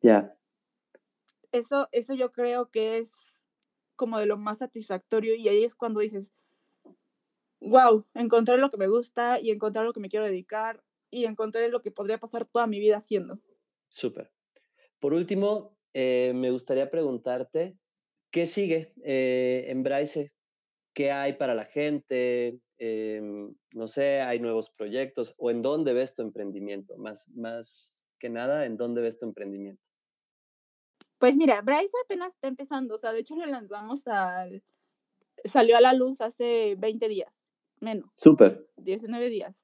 Ya. 0.00 0.36
Eso, 1.52 1.88
eso 1.92 2.14
yo 2.14 2.32
creo 2.32 2.70
que 2.70 2.98
es 2.98 3.12
como 3.98 4.18
de 4.18 4.26
lo 4.26 4.38
más 4.38 4.58
satisfactorio 4.58 5.34
y 5.34 5.48
ahí 5.48 5.64
es 5.64 5.74
cuando 5.74 6.00
dices, 6.00 6.32
wow, 7.60 8.06
encontré 8.14 8.56
lo 8.56 8.70
que 8.70 8.78
me 8.78 8.86
gusta 8.86 9.40
y 9.40 9.50
encontré 9.50 9.82
lo 9.82 9.92
que 9.92 10.00
me 10.00 10.08
quiero 10.08 10.24
dedicar 10.24 10.82
y 11.10 11.24
encontré 11.24 11.68
lo 11.68 11.82
que 11.82 11.90
podría 11.90 12.18
pasar 12.18 12.46
toda 12.46 12.66
mi 12.66 12.78
vida 12.78 12.96
haciendo. 12.96 13.40
Súper. 13.90 14.30
Por 15.00 15.14
último, 15.14 15.76
eh, 15.92 16.32
me 16.34 16.50
gustaría 16.50 16.90
preguntarte, 16.90 17.76
¿qué 18.30 18.46
sigue 18.46 18.94
eh, 19.04 19.66
en 19.68 19.82
Braise? 19.82 20.32
¿Qué 20.94 21.10
hay 21.10 21.32
para 21.32 21.54
la 21.54 21.64
gente? 21.64 22.60
Eh, 22.78 23.20
no 23.72 23.88
sé, 23.88 24.20
¿hay 24.20 24.38
nuevos 24.38 24.70
proyectos? 24.70 25.34
¿O 25.38 25.50
en 25.50 25.62
dónde 25.62 25.92
ves 25.92 26.14
tu 26.14 26.22
emprendimiento? 26.22 26.96
Más, 26.98 27.30
más 27.30 28.06
que 28.18 28.28
nada, 28.28 28.64
¿en 28.64 28.76
dónde 28.76 29.02
ves 29.02 29.18
tu 29.18 29.26
emprendimiento? 29.26 29.87
Pues 31.18 31.36
mira, 31.36 31.60
Bryce 31.62 31.96
apenas 32.04 32.34
está 32.34 32.48
empezando, 32.48 32.94
o 32.94 32.98
sea, 32.98 33.12
de 33.12 33.20
hecho 33.20 33.36
lo 33.36 33.46
lanzamos 33.46 34.06
al... 34.06 34.62
Salió 35.44 35.76
a 35.76 35.80
la 35.80 35.92
luz 35.92 36.20
hace 36.20 36.76
20 36.78 37.08
días, 37.08 37.32
menos. 37.80 38.10
Súper. 38.16 38.68
19 38.76 39.28
días. 39.30 39.54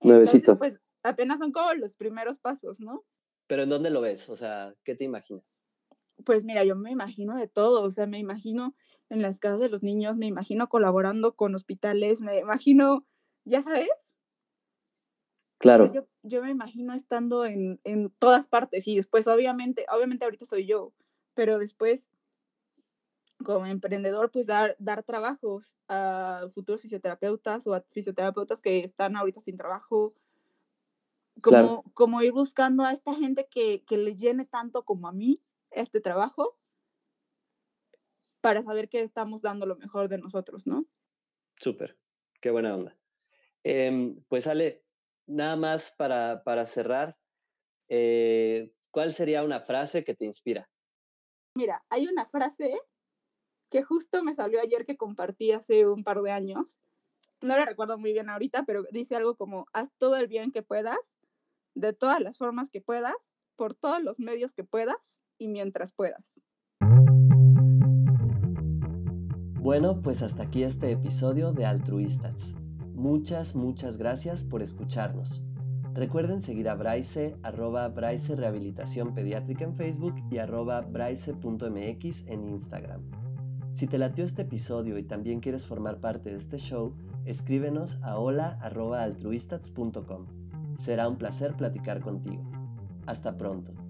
Nuevecito. 0.00 0.56
pues 0.56 0.78
apenas 1.02 1.38
son 1.38 1.52
como 1.52 1.72
los 1.74 1.94
primeros 1.94 2.38
pasos, 2.38 2.80
¿no? 2.80 3.04
Pero 3.46 3.62
¿en 3.62 3.68
dónde 3.68 3.90
lo 3.90 4.00
ves? 4.00 4.28
O 4.28 4.36
sea, 4.36 4.74
¿qué 4.84 4.94
te 4.94 5.04
imaginas? 5.04 5.60
Pues 6.24 6.44
mira, 6.44 6.64
yo 6.64 6.76
me 6.76 6.90
imagino 6.90 7.36
de 7.36 7.48
todo, 7.48 7.82
o 7.82 7.90
sea, 7.90 8.06
me 8.06 8.18
imagino 8.18 8.74
en 9.10 9.22
las 9.22 9.38
casas 9.38 9.60
de 9.60 9.68
los 9.68 9.82
niños, 9.82 10.16
me 10.16 10.26
imagino 10.26 10.68
colaborando 10.68 11.34
con 11.34 11.54
hospitales, 11.54 12.20
me 12.20 12.38
imagino, 12.38 13.04
ya 13.44 13.62
sabes. 13.62 14.11
Claro. 15.62 15.84
O 15.84 15.92
sea, 15.92 16.02
yo, 16.02 16.08
yo, 16.24 16.42
me 16.42 16.50
imagino 16.50 16.92
estando 16.92 17.44
en, 17.44 17.80
en, 17.84 18.10
todas 18.18 18.48
partes 18.48 18.88
y 18.88 18.96
después, 18.96 19.28
obviamente, 19.28 19.86
obviamente 19.94 20.24
ahorita 20.24 20.44
soy 20.44 20.66
yo, 20.66 20.92
pero 21.34 21.60
después, 21.60 22.08
como 23.44 23.64
emprendedor, 23.66 24.32
pues 24.32 24.48
dar, 24.48 24.74
dar 24.80 25.04
trabajos 25.04 25.76
a 25.86 26.48
futuros 26.52 26.82
fisioterapeutas 26.82 27.64
o 27.68 27.74
a 27.74 27.84
fisioterapeutas 27.92 28.60
que 28.60 28.80
están 28.80 29.14
ahorita 29.14 29.38
sin 29.38 29.56
trabajo, 29.56 30.14
como, 31.40 31.56
claro. 31.56 31.84
como 31.94 32.22
ir 32.22 32.32
buscando 32.32 32.82
a 32.82 32.90
esta 32.90 33.14
gente 33.14 33.46
que, 33.48 33.84
que 33.84 33.98
les 33.98 34.16
llene 34.16 34.44
tanto 34.44 34.84
como 34.84 35.06
a 35.06 35.12
mí 35.12 35.44
este 35.70 36.00
trabajo 36.00 36.58
para 38.40 38.64
saber 38.64 38.88
que 38.88 39.02
estamos 39.02 39.42
dando 39.42 39.64
lo 39.64 39.76
mejor 39.76 40.08
de 40.08 40.18
nosotros, 40.18 40.66
¿no? 40.66 40.86
Súper, 41.60 41.96
qué 42.40 42.50
buena 42.50 42.74
onda. 42.74 42.98
Eh, 43.62 44.16
pues 44.28 44.48
Ale, 44.48 44.81
nada 45.26 45.56
más 45.56 45.94
para, 45.96 46.42
para 46.44 46.66
cerrar, 46.66 47.16
eh, 47.88 48.72
¿cuál 48.90 49.12
sería 49.12 49.44
una 49.44 49.60
frase 49.60 50.04
que 50.04 50.14
te 50.14 50.24
inspira? 50.24 50.70
Mira, 51.54 51.84
hay 51.90 52.06
una 52.06 52.26
frase 52.26 52.80
que 53.70 53.82
justo 53.82 54.22
me 54.22 54.34
salió 54.34 54.60
ayer 54.60 54.84
que 54.84 54.96
compartí 54.96 55.52
hace 55.52 55.86
un 55.86 56.04
par 56.04 56.22
de 56.22 56.30
años. 56.30 56.78
No 57.40 57.56
la 57.56 57.64
recuerdo 57.64 57.98
muy 57.98 58.12
bien 58.12 58.30
ahorita, 58.30 58.64
pero 58.64 58.84
dice 58.90 59.16
algo 59.16 59.34
como, 59.34 59.66
haz 59.72 59.90
todo 59.98 60.16
el 60.16 60.28
bien 60.28 60.52
que 60.52 60.62
puedas, 60.62 61.16
de 61.74 61.92
todas 61.92 62.20
las 62.20 62.38
formas 62.38 62.70
que 62.70 62.80
puedas, 62.80 63.14
por 63.56 63.74
todos 63.74 64.02
los 64.02 64.20
medios 64.20 64.52
que 64.52 64.64
puedas 64.64 65.14
y 65.38 65.48
mientras 65.48 65.92
puedas. 65.92 66.22
Bueno, 69.60 70.02
pues 70.02 70.22
hasta 70.22 70.42
aquí 70.42 70.64
este 70.64 70.90
episodio 70.90 71.52
de 71.52 71.64
Altruistas. 71.66 72.54
Muchas, 73.02 73.54
muchas 73.56 73.96
gracias 73.96 74.44
por 74.44 74.62
escucharnos. 74.62 75.42
Recuerden 75.92 76.40
seguir 76.40 76.68
a 76.68 76.76
Braise, 76.76 77.34
arroba 77.42 77.88
Braise 77.88 78.36
Rehabilitación 78.36 79.12
Pediátrica 79.12 79.64
en 79.64 79.74
Facebook 79.74 80.14
y 80.30 80.38
arroba 80.38 80.82
braise.mx 80.82 82.28
en 82.28 82.44
Instagram. 82.44 83.00
Si 83.72 83.88
te 83.88 83.98
latió 83.98 84.24
este 84.24 84.42
episodio 84.42 84.98
y 84.98 85.02
también 85.02 85.40
quieres 85.40 85.66
formar 85.66 85.98
parte 85.98 86.30
de 86.30 86.36
este 86.36 86.58
show, 86.58 86.94
escríbenos 87.24 88.00
a 88.04 88.20
hola.altruistats.com. 88.20 90.26
Será 90.76 91.08
un 91.08 91.16
placer 91.16 91.54
platicar 91.54 92.02
contigo. 92.02 92.48
Hasta 93.06 93.36
pronto. 93.36 93.81